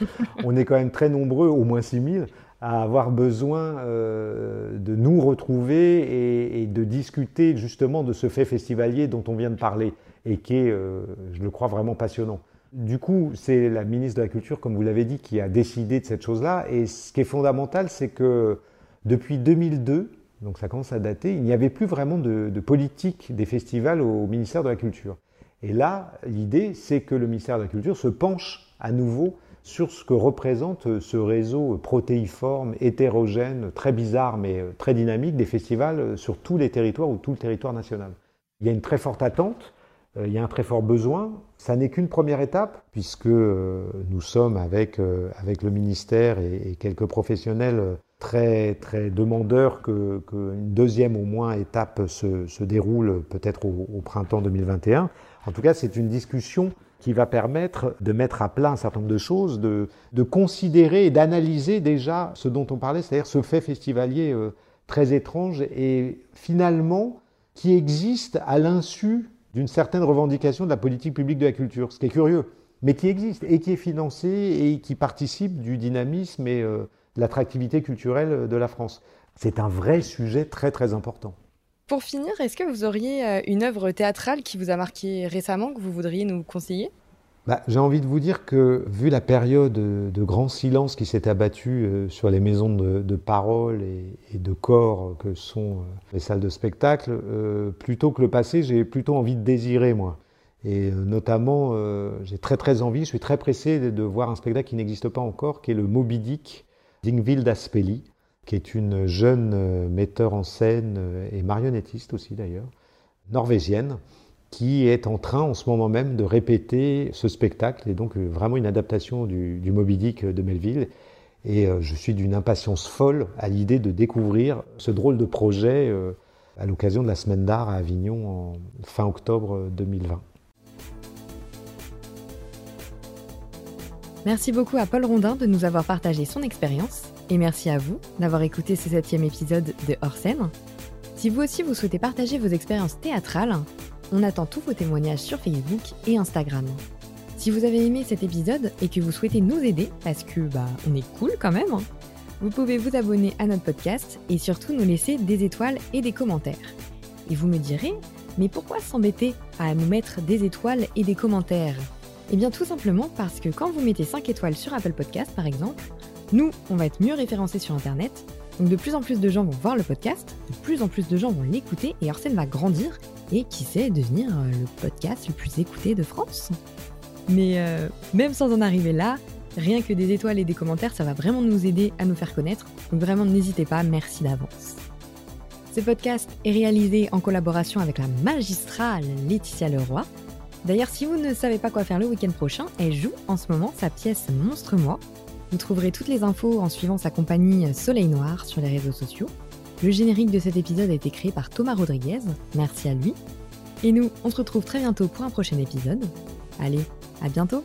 on 0.44 0.56
est 0.56 0.64
quand 0.64 0.76
même 0.76 0.90
très 0.90 1.08
nombreux, 1.08 1.48
au 1.48 1.64
moins 1.64 1.82
6000, 1.82 2.26
à 2.60 2.82
avoir 2.82 3.10
besoin 3.10 3.84
de 3.84 4.96
nous 4.96 5.20
retrouver 5.20 6.00
et, 6.00 6.62
et, 6.62 6.66
de 6.66 6.84
discuter 6.84 7.56
justement 7.56 8.02
de 8.02 8.12
ce 8.12 8.28
fait 8.28 8.44
festivalier 8.44 9.08
dont 9.08 9.24
on 9.28 9.34
vient 9.34 9.50
de 9.50 9.56
parler 9.56 9.92
et 10.28 10.36
qui 10.38 10.56
est, 10.56 10.70
euh, 10.70 11.02
je 11.32 11.42
le 11.42 11.50
crois, 11.50 11.68
vraiment 11.68 11.94
passionnant. 11.94 12.40
Du 12.72 12.98
coup, 12.98 13.32
c'est 13.34 13.68
la 13.70 13.84
ministre 13.84 14.18
de 14.18 14.22
la 14.22 14.28
Culture, 14.28 14.60
comme 14.60 14.74
vous 14.74 14.82
l'avez 14.82 15.04
dit, 15.04 15.18
qui 15.18 15.40
a 15.40 15.48
décidé 15.48 16.00
de 16.00 16.04
cette 16.04 16.22
chose-là. 16.22 16.66
Et 16.70 16.86
ce 16.86 17.12
qui 17.12 17.22
est 17.22 17.24
fondamental, 17.24 17.88
c'est 17.88 18.08
que 18.08 18.58
depuis 19.06 19.38
2002, 19.38 20.10
donc 20.42 20.58
ça 20.58 20.68
commence 20.68 20.92
à 20.92 20.98
dater, 20.98 21.32
il 21.32 21.42
n'y 21.42 21.52
avait 21.52 21.70
plus 21.70 21.86
vraiment 21.86 22.18
de, 22.18 22.60
politique 22.60 23.34
des 23.34 23.46
festivals 23.46 24.02
au 24.02 24.26
ministère 24.26 24.62
de 24.62 24.68
la 24.68 24.76
Culture. 24.76 25.16
Et 25.62 25.72
là, 25.72 26.12
l'idée, 26.26 26.74
c'est 26.74 27.00
que 27.00 27.14
le 27.14 27.26
ministère 27.26 27.58
de 27.58 27.64
la 27.64 27.68
Culture 27.68 27.96
se 27.96 28.08
penche 28.08 28.72
à 28.80 28.92
nouveau 28.92 29.36
sur 29.62 29.90
ce 29.90 30.04
que 30.04 30.14
représente 30.14 31.00
ce 31.00 31.16
réseau 31.16 31.78
protéiforme, 31.78 32.74
hétérogène, 32.80 33.70
très 33.74 33.92
bizarre 33.92 34.38
mais 34.38 34.64
très 34.78 34.94
dynamique 34.94 35.36
des 35.36 35.44
festivals 35.44 36.16
sur 36.16 36.38
tous 36.38 36.56
les 36.56 36.70
territoires 36.70 37.08
ou 37.08 37.16
tout 37.16 37.32
le 37.32 37.36
territoire 37.36 37.72
national. 37.72 38.12
Il 38.60 38.66
y 38.66 38.70
a 38.70 38.72
une 38.72 38.80
très 38.80 38.98
forte 38.98 39.22
attente 39.22 39.74
euh, 40.16 40.26
il 40.26 40.32
y 40.32 40.38
a 40.38 40.44
un 40.44 40.48
très 40.48 40.62
fort 40.62 40.82
besoin. 40.82 41.32
Ça 41.58 41.76
n'est 41.76 41.90
qu'une 41.90 42.08
première 42.08 42.40
étape, 42.40 42.82
puisque 42.92 43.26
euh, 43.26 43.86
nous 44.10 44.20
sommes 44.20 44.56
avec, 44.56 44.98
euh, 44.98 45.30
avec 45.36 45.62
le 45.62 45.70
ministère 45.70 46.38
et, 46.38 46.76
quelques 46.78 47.06
professionnels 47.06 47.98
très, 48.18 48.74
très 48.74 49.10
demandeurs 49.10 49.82
qu'une 49.82 50.22
que 50.26 50.54
deuxième 50.56 51.16
au 51.16 51.24
moins 51.24 51.52
étape 51.52 52.02
se, 52.06 52.46
se 52.46 52.64
déroule 52.64 53.22
peut-être 53.22 53.66
au, 53.66 54.00
printemps 54.04 54.40
2021. 54.40 55.10
En 55.48 55.52
tout 55.52 55.62
cas, 55.62 55.72
c'est 55.72 55.96
une 55.96 56.08
discussion 56.08 56.72
qui 57.00 57.14
va 57.14 57.24
permettre 57.24 57.96
de 58.02 58.12
mettre 58.12 58.42
à 58.42 58.50
plat 58.50 58.70
un 58.70 58.76
certain 58.76 59.00
nombre 59.00 59.10
de 59.10 59.16
choses, 59.16 59.60
de, 59.60 59.88
de 60.12 60.22
considérer 60.22 61.06
et 61.06 61.10
d'analyser 61.10 61.80
déjà 61.80 62.32
ce 62.34 62.48
dont 62.48 62.66
on 62.70 62.76
parlait, 62.76 63.00
c'est-à-dire 63.00 63.26
ce 63.26 63.40
fait 63.40 63.62
festivalier 63.62 64.36
très 64.86 65.14
étrange 65.14 65.62
et 65.62 66.20
finalement 66.34 67.20
qui 67.54 67.74
existe 67.74 68.38
à 68.46 68.58
l'insu 68.58 69.30
d'une 69.54 69.68
certaine 69.68 70.02
revendication 70.02 70.66
de 70.66 70.70
la 70.70 70.76
politique 70.76 71.14
publique 71.14 71.38
de 71.38 71.46
la 71.46 71.52
culture, 71.52 71.94
ce 71.94 71.98
qui 71.98 72.06
est 72.06 72.10
curieux, 72.10 72.44
mais 72.82 72.92
qui 72.92 73.08
existe 73.08 73.42
et 73.44 73.58
qui 73.58 73.72
est 73.72 73.76
financé 73.76 74.28
et 74.28 74.80
qui 74.80 74.94
participe 74.94 75.60
du 75.60 75.78
dynamisme 75.78 76.46
et 76.46 76.60
euh, 76.60 76.90
de 77.16 77.20
l'attractivité 77.22 77.80
culturelle 77.80 78.48
de 78.48 78.56
la 78.56 78.68
France. 78.68 79.02
C'est 79.34 79.58
un 79.58 79.68
vrai 79.68 80.02
sujet 80.02 80.44
très 80.44 80.70
très 80.70 80.92
important. 80.92 81.34
Pour 81.88 82.02
finir, 82.02 82.38
est-ce 82.38 82.54
que 82.54 82.64
vous 82.64 82.84
auriez 82.84 83.24
euh, 83.24 83.40
une 83.46 83.62
œuvre 83.62 83.90
théâtrale 83.92 84.42
qui 84.42 84.58
vous 84.58 84.68
a 84.68 84.76
marqué 84.76 85.26
récemment 85.26 85.72
que 85.72 85.80
vous 85.80 85.90
voudriez 85.90 86.26
nous 86.26 86.42
conseiller? 86.42 86.90
Bah, 87.46 87.62
j'ai 87.66 87.78
envie 87.78 88.02
de 88.02 88.06
vous 88.06 88.20
dire 88.20 88.44
que, 88.44 88.84
vu 88.88 89.08
la 89.08 89.22
période 89.22 89.72
de 89.72 90.22
grand 90.22 90.48
silence 90.48 90.96
qui 90.96 91.06
s'est 91.06 91.26
abattue 91.26 91.86
euh, 91.86 92.08
sur 92.10 92.28
les 92.28 92.40
maisons 92.40 92.68
de, 92.68 93.16
parole 93.16 93.80
et, 93.80 94.36
de 94.36 94.52
corps 94.52 95.16
que 95.18 95.32
sont 95.32 95.78
euh, 95.78 95.84
les 96.12 96.18
salles 96.18 96.40
de 96.40 96.50
spectacle, 96.50 97.18
plutôt 97.78 98.10
que 98.10 98.20
le 98.20 98.28
passé, 98.28 98.62
j'ai 98.62 98.84
plutôt 98.84 99.16
envie 99.16 99.34
de 99.34 99.42
désirer, 99.42 99.94
moi. 99.94 100.18
Et 100.64 100.90
notamment, 100.90 101.74
j'ai 102.24 102.36
très 102.36 102.58
très 102.58 102.82
envie, 102.82 103.00
je 103.00 103.06
suis 103.06 103.20
très 103.20 103.38
pressé 103.38 103.78
de, 103.78 104.02
voir 104.02 104.28
un 104.28 104.34
spectacle 104.34 104.68
qui 104.68 104.76
n'existe 104.76 105.08
pas 105.08 105.22
encore, 105.22 105.62
qui 105.62 105.70
est 105.70 105.74
le 105.74 105.86
Moby 105.86 106.18
Dick 106.18 106.66
d'Ingvild 107.02 107.48
Aspeli, 107.48 108.02
qui 108.48 108.56
est 108.56 108.74
une 108.74 109.06
jeune 109.06 109.88
metteur 109.90 110.32
en 110.32 110.42
scène 110.42 110.98
et 111.32 111.42
marionnettiste 111.42 112.14
aussi 112.14 112.34
d'ailleurs, 112.34 112.64
norvégienne, 113.30 113.98
qui 114.50 114.88
est 114.88 115.06
en 115.06 115.18
train 115.18 115.42
en 115.42 115.52
ce 115.52 115.68
moment 115.68 115.90
même 115.90 116.16
de 116.16 116.24
répéter 116.24 117.10
ce 117.12 117.28
spectacle, 117.28 117.90
et 117.90 117.94
donc 117.94 118.16
euh, 118.16 118.26
vraiment 118.26 118.56
une 118.56 118.64
adaptation 118.64 119.26
du, 119.26 119.60
Moby 119.70 119.98
Dick 119.98 120.24
de 120.24 120.42
Melville. 120.42 120.88
Et 121.44 121.66
euh, 121.66 121.82
je 121.82 121.94
suis 121.94 122.14
d'une 122.14 122.34
impatience 122.34 122.88
folle 122.88 123.26
à 123.36 123.48
l'idée 123.48 123.78
de 123.78 123.90
découvrir 123.90 124.62
ce 124.78 124.90
drôle 124.90 125.18
de 125.18 125.26
projet 125.26 125.90
euh, 125.90 126.12
à 126.56 126.64
l'occasion 126.64 127.02
de 127.02 127.08
la 127.08 127.16
Semaine 127.16 127.44
d'art 127.44 127.68
à 127.68 127.74
Avignon 127.74 128.28
en 128.28 128.52
fin 128.82 129.04
octobre 129.04 129.68
2020. 129.72 130.22
Merci 134.24 134.52
beaucoup 134.52 134.78
à 134.78 134.86
Paul 134.86 135.04
Rondin 135.04 135.36
de 135.36 135.44
nous 135.44 135.66
avoir 135.66 135.84
partagé 135.84 136.24
son 136.24 136.40
expérience 136.40 137.12
et 137.30 137.38
merci 137.38 137.70
à 137.70 137.78
vous 137.78 137.98
d'avoir 138.18 138.42
écouté 138.42 138.76
ce 138.76 138.88
septième 138.88 139.24
épisode 139.24 139.74
de 139.88 139.96
Hors 140.02 140.16
scène. 140.16 140.48
Si 141.16 141.28
vous 141.28 141.42
aussi 141.42 141.62
vous 141.62 141.74
souhaitez 141.74 141.98
partager 141.98 142.38
vos 142.38 142.48
expériences 142.48 143.00
théâtrales, 143.00 143.56
on 144.12 144.22
attend 144.22 144.46
tous 144.46 144.60
vos 144.60 144.72
témoignages 144.72 145.20
sur 145.20 145.38
Facebook 145.38 145.80
et 146.06 146.16
Instagram. 146.16 146.64
Si 147.36 147.50
vous 147.50 147.64
avez 147.64 147.84
aimé 147.84 148.04
cet 148.06 148.22
épisode 148.22 148.72
et 148.82 148.88
que 148.88 149.00
vous 149.00 149.12
souhaitez 149.12 149.40
nous 149.40 149.60
aider, 149.60 149.90
parce 150.02 150.24
que 150.24 150.40
bah 150.40 150.66
on 150.90 150.94
est 150.94 151.06
cool 151.18 151.32
quand 151.38 151.52
même, 151.52 151.72
hein, 151.72 151.82
vous 152.40 152.50
pouvez 152.50 152.78
vous 152.78 152.96
abonner 152.96 153.34
à 153.38 153.46
notre 153.46 153.62
podcast 153.62 154.20
et 154.28 154.38
surtout 154.38 154.72
nous 154.72 154.84
laisser 154.84 155.18
des 155.18 155.44
étoiles 155.44 155.78
et 155.92 156.00
des 156.00 156.12
commentaires. 156.12 156.56
Et 157.30 157.34
vous 157.34 157.48
me 157.48 157.58
direz, 157.58 157.94
mais 158.38 158.48
pourquoi 158.48 158.80
s'embêter 158.80 159.34
à 159.58 159.74
nous 159.74 159.86
mettre 159.86 160.20
des 160.22 160.44
étoiles 160.44 160.86
et 160.96 161.04
des 161.04 161.14
commentaires? 161.14 161.76
Eh 162.30 162.36
bien 162.36 162.50
tout 162.50 162.64
simplement 162.64 163.08
parce 163.16 163.40
que 163.40 163.48
quand 163.48 163.70
vous 163.70 163.80
mettez 163.80 164.04
5 164.04 164.28
étoiles 164.28 164.56
sur 164.56 164.74
Apple 164.74 164.92
Podcast 164.92 165.32
par 165.34 165.46
exemple, 165.46 165.82
nous, 166.32 166.50
on 166.70 166.76
va 166.76 166.86
être 166.86 167.02
mieux 167.02 167.14
référencés 167.14 167.58
sur 167.58 167.74
Internet, 167.74 168.24
donc 168.58 168.68
de 168.68 168.76
plus 168.76 168.94
en 168.94 169.00
plus 169.00 169.20
de 169.20 169.28
gens 169.28 169.44
vont 169.44 169.56
voir 169.62 169.76
le 169.76 169.82
podcast, 169.82 170.36
de 170.50 170.56
plus 170.56 170.82
en 170.82 170.88
plus 170.88 171.08
de 171.08 171.16
gens 171.16 171.30
vont 171.30 171.42
l'écouter 171.42 171.94
et 172.02 172.10
Arsène 172.10 172.34
va 172.34 172.44
grandir 172.44 172.98
et 173.32 173.44
qui 173.44 173.64
sait 173.64 173.90
devenir 173.90 174.28
euh, 174.30 174.50
le 174.50 174.66
podcast 174.82 175.28
le 175.28 175.34
plus 175.34 175.58
écouté 175.58 175.94
de 175.94 176.02
France. 176.02 176.50
Mais 177.28 177.54
euh, 177.58 177.88
même 178.14 178.34
sans 178.34 178.52
en 178.52 178.60
arriver 178.60 178.92
là, 178.92 179.16
rien 179.56 179.80
que 179.80 179.92
des 179.92 180.12
étoiles 180.12 180.38
et 180.38 180.44
des 180.44 180.54
commentaires, 180.54 180.94
ça 180.94 181.04
va 181.04 181.14
vraiment 181.14 181.40
nous 181.40 181.66
aider 181.66 181.92
à 181.98 182.04
nous 182.04 182.14
faire 182.14 182.34
connaître. 182.34 182.66
Donc 182.90 183.00
vraiment 183.00 183.24
n'hésitez 183.24 183.64
pas, 183.64 183.82
merci 183.82 184.24
d'avance. 184.24 184.76
Ce 185.74 185.80
podcast 185.80 186.28
est 186.44 186.52
réalisé 186.52 187.08
en 187.12 187.20
collaboration 187.20 187.80
avec 187.80 187.98
la 187.98 188.06
magistrale 188.24 189.04
Laetitia 189.28 189.68
Leroy. 189.68 190.04
D'ailleurs, 190.64 190.88
si 190.88 191.06
vous 191.06 191.16
ne 191.16 191.32
savez 191.34 191.58
pas 191.58 191.70
quoi 191.70 191.84
faire 191.84 192.00
le 192.00 192.06
week-end 192.06 192.30
prochain, 192.30 192.66
elle 192.80 192.92
joue 192.92 193.12
en 193.28 193.36
ce 193.36 193.46
moment 193.50 193.72
sa 193.76 193.88
pièce 193.88 194.26
Monstre 194.44 194.76
Moi 194.76 194.98
vous 195.50 195.58
trouverez 195.58 195.92
toutes 195.92 196.08
les 196.08 196.22
infos 196.22 196.60
en 196.60 196.68
suivant 196.68 196.98
sa 196.98 197.10
compagnie 197.10 197.72
Soleil 197.74 198.08
Noir 198.08 198.44
sur 198.44 198.60
les 198.60 198.68
réseaux 198.68 198.92
sociaux. 198.92 199.28
Le 199.82 199.90
générique 199.90 200.30
de 200.30 200.38
cet 200.38 200.56
épisode 200.56 200.90
a 200.90 200.94
été 200.94 201.10
créé 201.10 201.30
par 201.32 201.50
Thomas 201.50 201.74
Rodriguez, 201.74 202.20
merci 202.54 202.88
à 202.88 202.94
lui. 202.94 203.14
Et 203.84 203.92
nous, 203.92 204.10
on 204.24 204.30
se 204.30 204.36
retrouve 204.36 204.64
très 204.64 204.80
bientôt 204.80 205.06
pour 205.08 205.24
un 205.24 205.30
prochain 205.30 205.58
épisode. 205.58 206.04
Allez, 206.60 206.84
à 207.22 207.28
bientôt 207.28 207.62